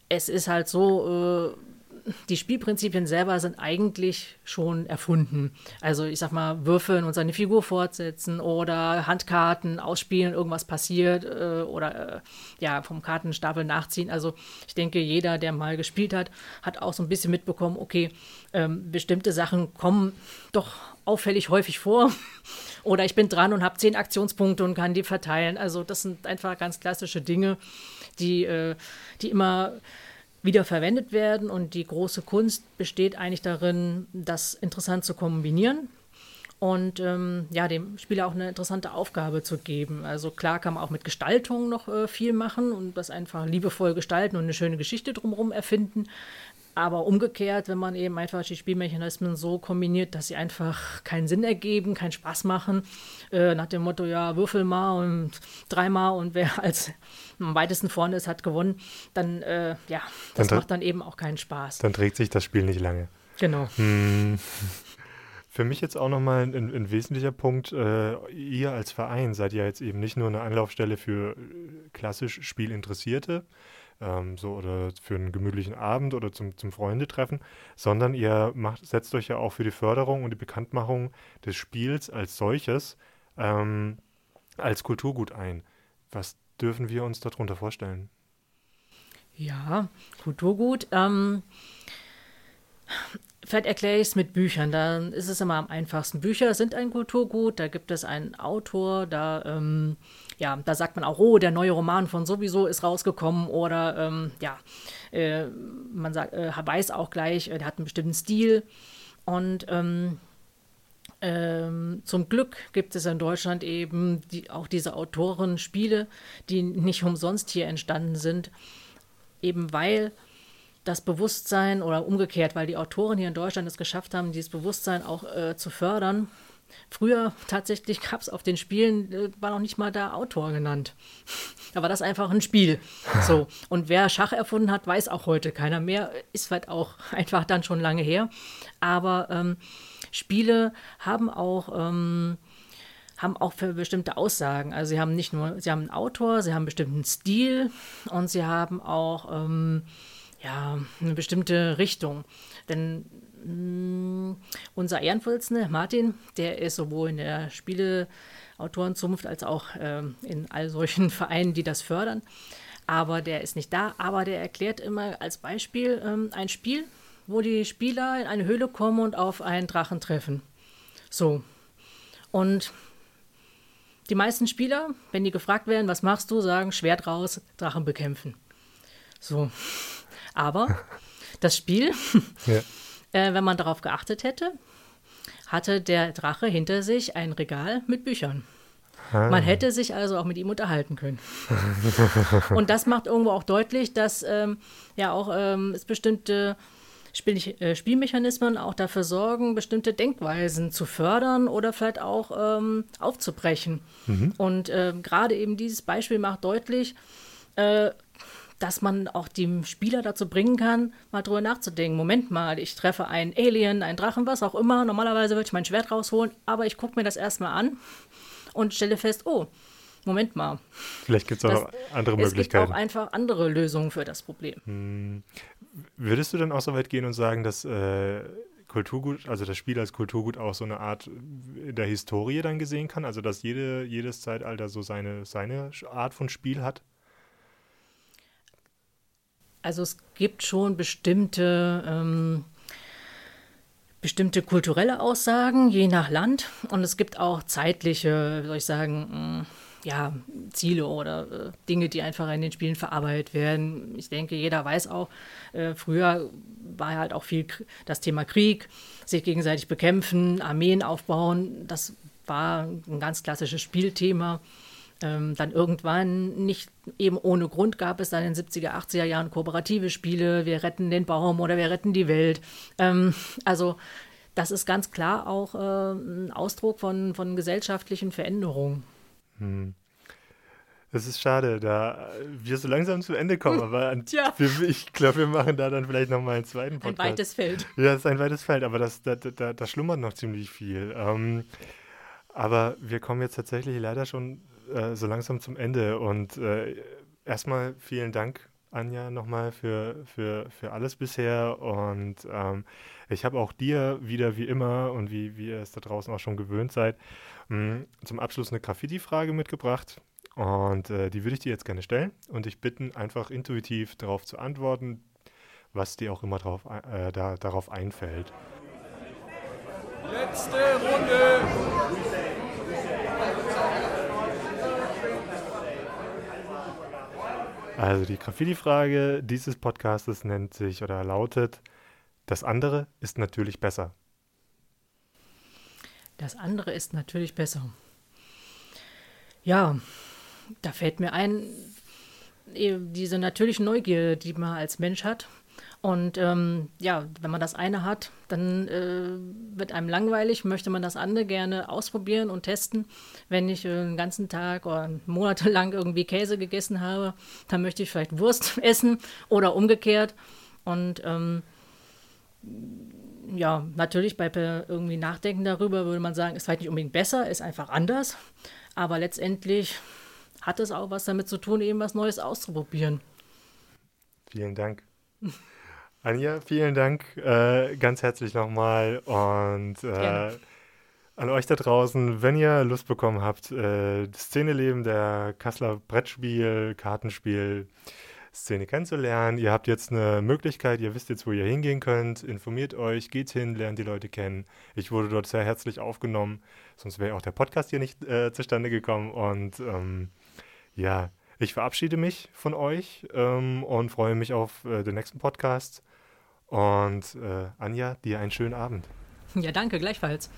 es 0.09 0.29
ist 0.29 0.49
halt 0.49 0.69
so, 0.69 1.57
äh, 1.57 1.80
die 2.29 2.37
Spielprinzipien 2.37 3.07
selber 3.07 3.41
sind 3.41 3.59
eigentlich 3.59 4.37
schon 4.45 4.87
erfunden. 4.87 5.53
Also 5.81 6.05
ich 6.05 6.19
sag 6.19 6.33
mal, 6.33 6.67
würfeln 6.67 7.05
und 7.05 7.15
seine 7.15 7.33
Figur 7.33 7.63
fortsetzen 7.63 8.41
oder 8.41 9.07
Handkarten 9.07 9.81
ausspielen, 9.81 10.35
irgendwas 10.35 10.65
passiert 10.65 11.25
äh, 11.25 11.63
oder 11.63 12.17
äh, 12.17 12.21
ja, 12.61 12.83
vom 12.83 13.03
Kartenstapel 13.03 13.65
nachziehen. 13.65 14.11
Also 14.11 14.35
ich 14.67 14.75
denke, 14.75 14.99
jeder, 14.99 15.39
der 15.39 15.53
mal 15.53 15.77
gespielt 15.77 16.13
hat, 16.13 16.31
hat 16.63 16.79
auch 16.79 16.93
so 16.93 17.03
ein 17.03 17.09
bisschen 17.09 17.31
mitbekommen, 17.31 17.77
okay, 17.79 18.11
ähm, 18.53 18.91
bestimmte 18.91 19.33
Sachen 19.33 19.75
kommen 19.75 20.13
doch 20.53 20.73
auffällig 21.05 21.49
häufig 21.49 21.79
vor. 21.79 22.13
Oder 22.83 23.05
ich 23.05 23.15
bin 23.15 23.29
dran 23.29 23.53
und 23.53 23.63
habe 23.63 23.79
zehn 23.79 23.97
Aktionspunkte 23.97 24.65
und 24.65 24.75
kann 24.75 24.95
die 24.95 25.03
verteilen. 25.03 25.59
Also 25.59 25.85
das 25.85 26.03
sind 26.03 26.27
einfach 26.27 26.57
ganz 26.57 26.81
klassische 26.81 27.21
Dinge, 27.21 27.59
die, 28.19 28.45
äh, 28.45 28.77
die 29.21 29.31
immer 29.31 29.75
wieder 30.43 30.65
verwendet 30.65 31.13
werden. 31.13 31.51
Und 31.51 31.75
die 31.75 31.85
große 31.85 32.23
Kunst 32.23 32.65
besteht 32.79 33.17
eigentlich 33.17 33.43
darin, 33.43 34.07
das 34.13 34.55
interessant 34.55 35.05
zu 35.05 35.15
kombinieren 35.15 35.89
und 36.61 37.01
ähm, 37.01 37.47
ja, 37.51 37.69
dem 37.69 37.97
Spieler 37.97 38.27
auch 38.27 38.35
eine 38.35 38.51
interessante 38.51 38.93
Aufgabe 38.93 39.43
zu 39.43 39.57
geben. 39.57 40.05
Also 40.05 40.31
klar 40.31 40.59
kann 40.59 40.75
man 40.75 40.85
auch 40.85 40.91
mit 40.91 41.05
Gestaltung 41.05 41.71
noch 41.71 41.89
äh, 41.89 42.07
viel 42.07 42.35
machen 42.35 42.73
und 42.73 42.99
das 42.99 43.09
einfach 43.09 43.47
liebevoll 43.47 43.95
gestalten 43.95 44.37
und 44.37 44.43
eine 44.43 44.53
schöne 44.53 44.77
Geschichte 44.77 45.15
drumherum 45.15 45.53
erfinden. 45.53 46.05
Aber 46.75 47.07
umgekehrt, 47.07 47.69
wenn 47.69 47.79
man 47.79 47.95
eben 47.95 48.17
einfach 48.19 48.45
die 48.45 48.57
Spielmechanismen 48.57 49.37
so 49.37 49.59
kombiniert, 49.59 50.15
dass 50.15 50.29
sie 50.29 50.37
einfach 50.37 51.03
keinen 51.05 51.27
Sinn 51.27 51.43
ergeben, 51.43 51.95
keinen 51.95 52.13
Spaß 52.13 52.45
machen, 52.45 52.85
äh, 53.33 53.55
nach 53.55 53.67
dem 53.67 53.83
Motto, 53.83 54.05
ja, 54.05 54.37
würfel 54.37 54.65
mal 54.65 54.99
und 54.99 55.41
dreimal 55.69 56.17
und 56.17 56.35
wer 56.35 56.51
als 56.63 56.93
am 57.41 57.55
weitesten 57.55 57.89
vorne 57.89 58.17
ist, 58.17 58.29
hat 58.29 58.43
gewonnen, 58.43 58.81
dann, 59.15 59.43
äh, 59.43 59.77
ja, 59.89 60.01
das 60.35 60.49
dann 60.49 60.59
macht 60.59 60.71
dann 60.71 60.83
eben 60.83 61.03
auch 61.03 61.17
keinen 61.17 61.39
Spaß. 61.39 61.79
Dann 61.79 61.93
trägt 61.93 62.17
sich 62.17 62.31
das 62.31 62.45
Spiel 62.45 62.63
nicht 62.63 62.81
lange. 62.81 63.09
Genau. 63.39 63.69
Hm. 63.77 64.39
Für 65.53 65.65
mich 65.65 65.81
jetzt 65.81 65.97
auch 65.97 66.09
nochmal 66.09 66.45
ein, 66.45 66.55
ein 66.55 66.91
wesentlicher 66.93 67.33
Punkt, 67.33 67.73
äh, 67.73 68.15
ihr 68.31 68.71
als 68.71 68.93
Verein 68.93 69.35
seid 69.35 69.53
ja 69.53 69.65
jetzt 69.65 69.81
eben 69.81 69.99
nicht 69.99 70.17
nur 70.17 70.29
eine 70.29 70.43
Anlaufstelle 70.43 70.97
für 70.97 71.35
klassisch 71.93 72.41
Spielinteressierte, 72.43 73.45
ähm, 74.01 74.37
so 74.37 74.55
oder 74.55 74.91
für 75.01 75.15
einen 75.15 75.33
gemütlichen 75.33 75.75
Abend 75.75 76.15
oder 76.15 76.33
zum, 76.33 76.57
zum 76.57 76.73
Freundetreffen, 76.73 77.41
sondern 77.77 78.15
ihr 78.15 78.53
macht, 78.55 78.85
setzt 78.87 79.15
euch 79.15 79.29
ja 79.29 79.37
auch 79.37 79.53
für 79.53 79.65
die 79.65 79.71
Förderung 79.71 80.25
und 80.25 80.31
die 80.31 80.37
Bekanntmachung 80.37 81.13
des 81.45 81.57
Spiels 81.57 82.11
als 82.11 82.37
solches 82.37 82.97
ähm, 83.37 83.99
als 84.57 84.83
Kulturgut 84.83 85.33
ein. 85.33 85.65
Was 86.11 86.37
dürfen 86.61 86.89
wir 86.89 87.05
uns 87.05 87.21
darunter 87.21 87.57
vorstellen? 87.57 88.11
Ja, 89.35 89.89
Kulturgut. 90.23 90.89
Ähm, 90.93 91.43
Vielleicht 93.47 93.67
erkläre 93.67 93.97
ich 93.97 94.09
es 94.09 94.17
mit 94.17 94.33
Büchern. 94.33 94.71
Dann 94.71 95.13
ist 95.13 95.29
es 95.29 95.41
immer 95.41 95.55
am 95.55 95.69
einfachsten. 95.69 96.21
Bücher 96.21 96.55
sind 96.55 96.75
ein 96.75 96.91
Kulturgut. 96.91 97.59
Da 97.59 97.69
gibt 97.69 97.91
es 97.91 98.05
einen 98.05 98.35
Autor, 98.37 99.07
da, 99.07 99.43
ähm, 99.45 99.97
ja, 100.39 100.57
da 100.65 100.75
sagt 100.75 100.95
man 100.97 101.05
auch, 101.05 101.19
oh, 101.19 101.39
der 101.39 101.51
neue 101.51 101.73
Roman 101.73 102.07
von 102.07 102.27
sowieso 102.27 102.67
ist 102.67 102.83
rausgekommen. 102.83 103.49
Oder 103.49 103.97
ähm, 103.97 104.31
ja, 104.41 104.59
äh, 105.11 105.47
man 105.93 106.13
sagt, 106.13 106.35
äh, 106.35 106.53
weiß 106.65 106.91
auch 106.91 107.11
gleich, 107.11 107.49
äh, 107.49 107.59
der 107.59 107.67
hat 107.67 107.79
einen 107.79 107.85
bestimmten 107.85 108.15
Stil. 108.15 108.63
Und 109.25 109.67
ähm, 109.69 110.21
ähm, 111.23 112.03
zum 112.05 112.29
Glück 112.29 112.57
gibt 112.73 112.95
es 112.95 113.05
in 113.05 113.19
Deutschland 113.19 113.63
eben 113.63 114.23
die, 114.31 114.51
auch 114.51 114.67
diese 114.67 114.95
Autorenspiele, 114.95 116.07
die 116.49 116.63
nicht 116.63 117.03
umsonst 117.03 117.51
hier 117.51 117.67
entstanden 117.67 118.15
sind, 118.15 118.51
eben 119.43 119.73
weil 119.73 120.13
das 120.85 121.01
Bewusstsein 121.01 121.83
oder 121.83 122.07
umgekehrt, 122.07 122.55
weil 122.55 122.67
die 122.67 122.77
Autoren 122.77 123.19
hier 123.19 123.29
in 123.29 123.35
Deutschland 123.35 123.69
es 123.69 123.77
geschafft 123.77 124.15
haben, 124.15 124.33
dieses 124.33 124.51
Bewusstsein 124.51 125.05
auch 125.05 125.25
äh, 125.25 125.57
zu 125.57 125.71
fördern. 125.71 126.29
Früher 126.89 127.33
tatsächlich 127.49 128.01
gab 128.01 128.21
es 128.21 128.29
auf 128.29 128.43
den 128.43 128.57
Spielen, 128.57 129.13
äh, 129.13 129.31
war 129.41 129.51
noch 129.51 129.59
nicht 129.59 129.79
mal 129.79 129.93
der 129.93 130.15
Autor 130.15 130.53
genannt. 130.53 130.95
Da 131.75 131.83
war 131.83 131.89
das 131.89 132.03
einfach 132.03 132.31
ein 132.31 132.41
Spiel. 132.41 132.79
So. 133.27 133.49
Und 133.69 133.89
wer 133.89 134.09
Schach 134.09 134.33
erfunden 134.33 134.71
hat, 134.71 134.87
weiß 134.87 135.09
auch 135.09 135.27
heute 135.27 135.53
keiner 135.53 135.81
mehr. 135.81 136.11
Ist 136.33 136.51
halt 136.51 136.69
auch 136.69 136.95
einfach 137.11 137.45
dann 137.45 137.63
schon 137.63 137.81
lange 137.81 138.03
her. 138.03 138.31
Aber 138.81 139.29
ähm, 139.31 139.57
Spiele 140.11 140.73
haben 140.99 141.31
auch. 141.31 141.71
Ähm, 141.75 142.39
haben 143.19 143.37
auch 143.37 143.53
für 143.53 143.75
bestimmte 143.75 144.17
Aussagen. 144.17 144.73
Also 144.73 144.91
sie 144.91 145.01
haben 145.01 145.15
nicht 145.15 145.35
nur, 145.35 145.61
sie 145.61 145.71
haben 145.71 145.81
einen 145.81 145.91
Autor, 145.91 146.41
sie 146.41 146.53
haben 146.53 146.61
einen 146.61 146.65
bestimmten 146.65 147.05
Stil 147.05 147.71
und 148.09 148.31
sie 148.31 148.47
haben 148.47 148.81
auch 148.81 149.31
ähm, 149.31 149.83
ja, 150.43 150.79
eine 151.01 151.15
bestimmte 151.15 151.79
Richtung. 151.79 152.25
Denn 152.69 153.05
mh, 153.45 154.33
mm, 154.33 154.37
unser 154.75 155.01
Ehrenvorsitzender, 155.01 155.69
Martin, 155.69 156.15
der 156.37 156.59
ist 156.59 156.77
sowohl 156.77 157.11
in 157.11 157.17
der 157.19 157.51
Spieleautorenzunft 157.51 159.27
als 159.27 159.43
auch 159.43 159.67
ähm, 159.79 160.15
in 160.23 160.51
all 160.51 160.71
solchen 160.71 161.11
Vereinen, 161.11 161.55
die 161.55 161.63
das 161.63 161.83
fördern. 161.83 162.23
Aber 162.87 163.23
der 163.23 163.43
ist 163.43 163.55
nicht 163.55 163.73
da, 163.73 163.95
aber 163.99 164.25
der 164.25 164.41
erklärt 164.41 164.81
immer 164.81 165.21
als 165.21 165.39
Beispiel 165.39 166.03
ähm, 166.05 166.31
ein 166.33 166.49
Spiel, 166.49 166.85
wo 167.27 167.41
die 167.41 167.65
Spieler 167.65 168.21
in 168.21 168.27
eine 168.27 168.45
Höhle 168.45 168.67
kommen 168.67 168.99
und 169.01 169.17
auf 169.17 169.43
einen 169.43 169.67
Drachen 169.67 170.01
treffen. 170.01 170.43
So. 171.09 171.45
Und 172.33 172.73
die 174.09 174.17
meisten 174.17 174.49
Spieler, 174.49 174.89
wenn 175.13 175.23
die 175.23 175.31
gefragt 175.31 175.69
werden, 175.69 175.87
was 175.87 176.03
machst 176.03 176.31
du, 176.33 176.41
sagen 176.41 176.73
Schwert 176.73 177.07
raus, 177.07 177.41
Drachen 177.59 177.85
bekämpfen. 177.85 178.35
So. 179.21 179.51
Aber 180.41 180.79
das 181.41 181.57
Spiel, 181.57 181.93
ja. 182.47 182.61
äh, 183.13 183.35
wenn 183.35 183.45
man 183.45 183.57
darauf 183.57 183.83
geachtet 183.83 184.25
hätte, 184.25 184.53
hatte 185.47 185.81
der 185.81 186.13
Drache 186.13 186.47
hinter 186.47 186.83
sich 186.83 187.17
ein 187.17 187.33
Regal 187.33 187.83
mit 187.87 188.05
Büchern. 188.05 188.45
Ah. 189.13 189.29
Man 189.29 189.43
hätte 189.43 189.73
sich 189.73 189.95
also 189.95 190.17
auch 190.17 190.25
mit 190.25 190.39
ihm 190.39 190.49
unterhalten 190.49 190.97
können. 190.97 191.19
Und 192.51 192.71
das 192.71 192.87
macht 192.87 193.07
irgendwo 193.07 193.31
auch 193.31 193.43
deutlich, 193.43 193.93
dass 193.93 194.23
ähm, 194.23 194.59
ja 194.97 195.13
auch 195.13 195.31
ähm, 195.35 195.73
es 195.75 195.85
bestimmte 195.85 196.57
Spiel 197.13 197.37
äh, 197.61 197.75
Spielmechanismen 197.75 198.57
auch 198.57 198.75
dafür 198.75 199.03
sorgen, 199.03 199.57
bestimmte 199.57 199.93
Denkweisen 199.93 200.71
zu 200.71 200.87
fördern 200.87 201.49
oder 201.49 201.73
vielleicht 201.73 202.01
auch 202.01 202.59
ähm, 202.59 202.85
aufzubrechen. 203.01 203.81
Mhm. 204.07 204.33
Und 204.39 204.69
äh, 204.69 204.95
gerade 205.03 205.35
eben 205.35 205.57
dieses 205.57 205.83
Beispiel 205.83 206.21
macht 206.21 206.45
deutlich, 206.45 206.95
äh, 207.57 207.91
dass 208.61 208.83
man 208.83 209.09
auch 209.09 209.27
die 209.27 209.65
Spieler 209.65 210.03
dazu 210.03 210.29
bringen 210.29 210.57
kann, 210.57 210.93
mal 211.11 211.23
drüber 211.23 211.41
nachzudenken. 211.41 211.97
Moment 211.97 212.31
mal, 212.31 212.59
ich 212.59 212.77
treffe 212.77 213.09
einen 213.09 213.35
Alien, 213.37 213.83
einen 213.83 213.97
Drachen, 213.97 214.27
was 214.27 214.43
auch 214.43 214.55
immer. 214.55 214.85
Normalerweise 214.85 215.35
würde 215.35 215.47
ich 215.47 215.53
mein 215.53 215.65
Schwert 215.65 215.91
rausholen, 215.91 216.31
aber 216.47 216.67
ich 216.67 216.77
gucke 216.77 216.95
mir 216.97 217.03
das 217.03 217.17
erstmal 217.17 217.53
an 217.59 217.79
und 218.53 218.75
stelle 218.75 218.97
fest, 218.97 219.23
oh, 219.25 219.47
Moment 220.05 220.37
mal. 220.37 220.59
Vielleicht 220.71 221.29
gibt 221.29 221.45
es 221.45 221.51
auch 221.51 221.65
noch 221.65 221.73
andere 221.93 222.17
Möglichkeiten. 222.17 222.65
Es 222.65 222.69
gibt 222.69 222.71
auch 222.71 222.71
einfach 222.71 223.13
andere 223.13 223.49
Lösungen 223.49 223.91
für 223.91 224.05
das 224.05 224.23
Problem. 224.23 224.61
Hm. 224.65 225.23
Würdest 225.97 226.33
du 226.33 226.39
dann 226.39 226.53
auch 226.53 226.61
so 226.61 226.75
weit 226.75 226.91
gehen 226.91 227.05
und 227.05 227.13
sagen, 227.13 227.43
dass 227.43 227.65
äh, 227.65 228.23
Kulturgut, 228.67 229.29
also 229.29 229.45
das 229.45 229.57
Spiel 229.57 229.79
als 229.79 229.93
Kulturgut 229.93 230.39
auch 230.39 230.55
so 230.55 230.65
eine 230.65 230.81
Art 230.81 231.11
der 231.13 231.87
Historie 231.87 232.41
dann 232.43 232.59
gesehen 232.59 232.89
kann? 232.89 233.05
Also 233.05 233.21
dass 233.21 233.43
jede, 233.43 233.85
jedes 233.85 234.21
Zeitalter 234.21 234.69
so 234.69 234.83
seine, 234.83 235.25
seine 235.25 235.71
Art 235.91 236.15
von 236.15 236.29
Spiel 236.29 236.63
hat? 236.63 236.83
Also 239.63 239.83
es 239.83 239.99
gibt 240.15 240.43
schon 240.43 240.77
bestimmte, 240.77 241.85
ähm, 241.87 242.45
bestimmte 244.01 244.43
kulturelle 244.43 245.01
Aussagen, 245.01 245.69
je 245.71 245.89
nach 245.89 246.11
Land. 246.11 246.49
Und 246.71 246.83
es 246.83 246.97
gibt 246.97 247.21
auch 247.21 247.43
zeitliche, 247.43 248.43
soll 248.47 248.57
ich 248.57 248.65
sagen, 248.65 249.43
mm, 249.43 249.47
ja, 249.85 250.13
Ziele 250.53 250.87
oder 250.87 251.31
äh, 251.31 251.51
Dinge, 251.69 251.89
die 251.89 252.03
einfach 252.03 252.31
in 252.33 252.43
den 252.43 252.53
Spielen 252.53 252.77
verarbeitet 252.77 253.35
werden. 253.35 253.95
Ich 253.99 254.09
denke, 254.09 254.35
jeder 254.35 254.65
weiß 254.65 254.89
auch, 254.89 255.09
äh, 255.53 255.75
früher 255.75 256.31
war 256.77 256.97
halt 256.97 257.13
auch 257.13 257.25
viel 257.25 257.47
das 257.87 258.01
Thema 258.01 258.25
Krieg, 258.25 258.69
sich 259.07 259.23
gegenseitig 259.23 259.69
bekämpfen, 259.69 260.41
Armeen 260.43 260.83
aufbauen. 260.83 261.67
Das 261.67 261.95
war 262.27 262.63
ein 262.63 263.01
ganz 263.01 263.23
klassisches 263.23 263.61
Spielthema. 263.61 264.41
Ähm, 265.03 265.35
dann 265.35 265.51
irgendwann, 265.51 266.35
nicht 266.45 266.71
eben 266.99 267.17
ohne 267.17 267.49
Grund, 267.49 267.79
gab 267.79 268.01
es 268.01 268.11
dann 268.11 268.25
in 268.25 268.35
den 268.35 268.45
70er, 268.45 268.73
80er 268.73 269.05
Jahren 269.05 269.31
kooperative 269.31 269.89
Spiele, 269.89 270.45
wir 270.45 270.63
retten 270.63 270.91
den 270.91 271.07
Baum 271.07 271.41
oder 271.41 271.57
wir 271.57 271.71
retten 271.71 271.93
die 271.93 272.07
Welt. 272.07 272.41
Ähm, 272.79 273.15
also 273.45 273.77
das 274.35 274.51
ist 274.51 274.67
ganz 274.67 274.91
klar 274.91 275.27
auch 275.27 275.55
äh, 275.55 275.93
ein 275.93 276.33
Ausdruck 276.33 276.81
von, 276.81 277.15
von 277.15 277.37
gesellschaftlichen 277.37 278.13
Veränderungen. 278.13 278.85
Hm. 279.39 279.75
Das 280.93 281.07
ist 281.07 281.21
schade, 281.21 281.61
da 281.61 282.11
wir 282.27 282.59
so 282.59 282.67
langsam 282.67 283.01
zu 283.01 283.15
Ende 283.15 283.39
kommen, 283.39 283.61
aber 283.63 283.95
wir, 283.95 284.69
ich 284.69 284.93
glaube, 284.93 285.19
wir 285.19 285.27
machen 285.29 285.57
da 285.57 285.71
dann 285.71 285.87
vielleicht 285.87 286.11
nochmal 286.11 286.37
einen 286.37 286.45
zweiten 286.45 286.81
Podcast. 286.81 287.01
Ein 287.01 287.11
weites 287.13 287.35
Feld. 287.35 287.67
Ja, 287.77 287.93
es 287.93 288.01
ist 288.01 288.07
ein 288.07 288.19
weites 288.19 288.43
Feld, 288.43 288.65
aber 288.65 288.79
das, 288.79 289.03
da, 289.03 289.15
da, 289.15 289.53
da 289.53 289.67
schlummert 289.67 290.01
noch 290.01 290.13
ziemlich 290.13 290.51
viel. 290.51 290.93
Ähm, 290.97 291.45
aber 292.33 292.77
wir 292.81 293.01
kommen 293.01 293.23
jetzt 293.23 293.37
tatsächlich 293.37 293.79
leider 293.79 294.07
schon 294.07 294.41
äh, 294.71 294.97
so 294.97 295.07
langsam 295.07 295.41
zum 295.41 295.57
Ende. 295.57 295.99
Und 295.99 296.37
äh, 296.37 296.83
erstmal 297.25 297.75
vielen 297.79 298.13
Dank, 298.13 298.49
Anja, 298.71 299.11
nochmal 299.11 299.53
für, 299.53 300.05
für, 300.07 300.49
für 300.51 300.73
alles 300.73 300.97
bisher. 300.97 301.59
Und 301.61 302.17
ähm, 302.31 302.65
ich 303.09 303.25
habe 303.25 303.39
auch 303.39 303.53
dir 303.53 303.99
wieder 304.01 304.37
wie 304.37 304.45
immer 304.45 304.93
und 304.93 305.11
wie, 305.11 305.37
wie 305.37 305.49
ihr 305.49 305.61
es 305.61 305.73
da 305.73 305.81
draußen 305.81 306.13
auch 306.13 306.21
schon 306.21 306.37
gewöhnt 306.37 306.73
seid, 306.73 306.97
mh, 307.49 307.57
hm, 307.57 307.87
zum 308.05 308.21
Abschluss 308.21 308.51
eine 308.51 308.61
Graffiti-Frage 308.61 309.33
mitgebracht. 309.33 310.01
Und 310.37 310.91
äh, 310.91 311.11
die 311.11 311.25
würde 311.25 311.35
ich 311.35 311.41
dir 311.41 311.51
jetzt 311.51 311.65
gerne 311.65 311.83
stellen 311.83 312.13
und 312.29 312.47
dich 312.47 312.61
bitten, 312.61 312.95
einfach 312.95 313.31
intuitiv 313.31 313.97
darauf 313.97 314.25
zu 314.25 314.39
antworten, 314.39 315.03
was 315.73 315.97
dir 315.97 316.13
auch 316.13 316.23
immer 316.23 316.39
drauf, 316.39 316.63
äh, 316.67 317.13
da, 317.13 317.37
darauf 317.37 317.71
einfällt. 317.71 318.33
Letzte 320.11 320.57
Runde! 320.75 322.30
Also 327.79 328.05
die 328.05 328.19
Graffiti-Frage 328.19 329.23
dieses 329.23 329.57
Podcastes 329.57 330.25
nennt 330.25 330.55
sich 330.55 330.83
oder 330.83 331.03
lautet, 331.03 331.61
das 332.27 332.45
andere 332.45 332.87
ist 333.01 333.19
natürlich 333.19 333.59
besser. 333.59 333.95
Das 336.19 336.37
andere 336.37 336.73
ist 336.73 336.93
natürlich 336.93 337.35
besser. 337.35 337.71
Ja, 339.43 339.81
da 340.61 340.73
fällt 340.73 341.01
mir 341.01 341.15
ein, 341.15 341.45
diese 342.47 343.19
natürliche 343.19 343.63
Neugier, 343.63 344.17
die 344.17 344.35
man 344.35 344.57
als 344.57 344.79
Mensch 344.79 345.05
hat, 345.05 345.29
und 345.83 346.19
ähm, 346.19 346.69
ja, 346.79 347.07
wenn 347.23 347.31
man 347.31 347.41
das 347.41 347.55
eine 347.55 347.85
hat, 347.85 348.11
dann 348.29 348.69
äh, 348.69 349.59
wird 349.59 349.73
einem 349.73 349.89
langweilig, 349.89 350.45
möchte 350.45 350.69
man 350.69 350.83
das 350.83 350.95
andere 350.95 351.25
gerne 351.25 351.71
ausprobieren 351.71 352.29
und 352.29 352.43
testen. 352.43 352.85
Wenn 353.31 353.49
ich 353.49 353.65
äh, 353.65 353.71
einen 353.71 353.97
ganzen 353.97 354.29
Tag 354.29 354.67
oder 354.67 354.91
monatelang 355.07 355.73
irgendwie 355.75 356.05
Käse 356.05 356.37
gegessen 356.37 356.83
habe, 356.83 357.15
dann 357.49 357.63
möchte 357.63 357.83
ich 357.83 357.91
vielleicht 357.91 358.19
Wurst 358.19 358.59
essen 358.63 358.99
oder 359.31 359.57
umgekehrt. 359.57 360.15
Und 360.65 361.01
ähm, 361.03 361.43
ja, 363.35 363.67
natürlich 363.75 364.19
bei 364.19 364.31
irgendwie 364.69 364.99
Nachdenken 364.99 365.45
darüber 365.45 365.87
würde 365.87 366.01
man 366.01 366.15
sagen, 366.15 366.37
ist 366.37 366.45
vielleicht 366.45 366.61
nicht 366.61 366.69
unbedingt 366.69 366.93
besser, 366.93 367.31
ist 367.31 367.41
einfach 367.41 367.71
anders. 367.71 368.19
Aber 368.75 368.99
letztendlich 368.99 369.77
hat 370.43 370.61
es 370.61 370.73
auch 370.73 370.91
was 370.91 371.07
damit 371.07 371.27
zu 371.27 371.39
tun, 371.39 371.63
eben 371.63 371.81
was 371.81 371.95
Neues 371.95 372.19
auszuprobieren. 372.19 373.01
Vielen 374.31 374.55
Dank. 374.55 374.83
Anja, 376.03 376.41
vielen 376.41 376.73
Dank 376.73 377.05
äh, 377.19 377.77
ganz 377.77 378.03
herzlich 378.03 378.33
nochmal 378.33 379.01
und 379.05 379.85
äh, 379.85 380.31
an 381.17 381.29
euch 381.29 381.45
da 381.45 381.57
draußen, 381.57 382.23
wenn 382.23 382.37
ihr 382.37 382.65
Lust 382.65 382.89
bekommen 382.89 383.21
habt, 383.21 383.53
äh, 383.53 384.09
das 384.09 384.23
Szeneleben 384.23 384.83
der 384.83 385.35
Kasseler 385.39 385.77
Brettspiel, 385.77 386.75
Kartenspiel, 386.75 387.69
Szene 388.33 388.65
kennenzulernen. 388.65 389.37
Ihr 389.37 389.53
habt 389.53 389.67
jetzt 389.67 389.93
eine 389.93 390.23
Möglichkeit, 390.23 390.81
ihr 390.81 390.95
wisst 390.95 391.11
jetzt, 391.11 391.27
wo 391.27 391.33
ihr 391.33 391.45
hingehen 391.45 391.81
könnt. 391.81 392.23
Informiert 392.23 392.73
euch, 392.73 393.11
geht 393.11 393.29
hin, 393.29 393.55
lernt 393.55 393.79
die 393.79 393.83
Leute 393.83 394.09
kennen. 394.09 394.47
Ich 394.75 394.91
wurde 394.91 395.11
dort 395.11 395.27
sehr 395.27 395.45
herzlich 395.45 395.81
aufgenommen, 395.81 396.43
sonst 396.77 396.99
wäre 396.99 397.15
auch 397.15 397.21
der 397.21 397.33
Podcast 397.33 397.69
hier 397.69 397.79
nicht 397.79 398.03
äh, 398.07 398.33
zustande 398.33 398.71
gekommen. 398.71 399.11
Und 399.11 399.61
ähm, 399.61 400.09
ja, 400.75 401.11
ich 401.39 401.53
verabschiede 401.53 401.99
mich 401.99 402.31
von 402.33 402.55
euch 402.55 403.07
ähm, 403.13 403.65
und 403.65 403.91
freue 403.91 404.15
mich 404.15 404.33
auf 404.33 404.65
äh, 404.65 404.83
den 404.83 404.95
nächsten 404.95 405.19
Podcast. 405.19 405.83
Und 406.51 407.15
äh, 407.15 407.47
Anja, 407.59 407.95
dir 408.05 408.19
einen 408.19 408.33
schönen 408.33 408.55
Abend. 408.55 408.85
Ja, 409.35 409.53
danke, 409.53 409.79
gleichfalls. 409.79 410.31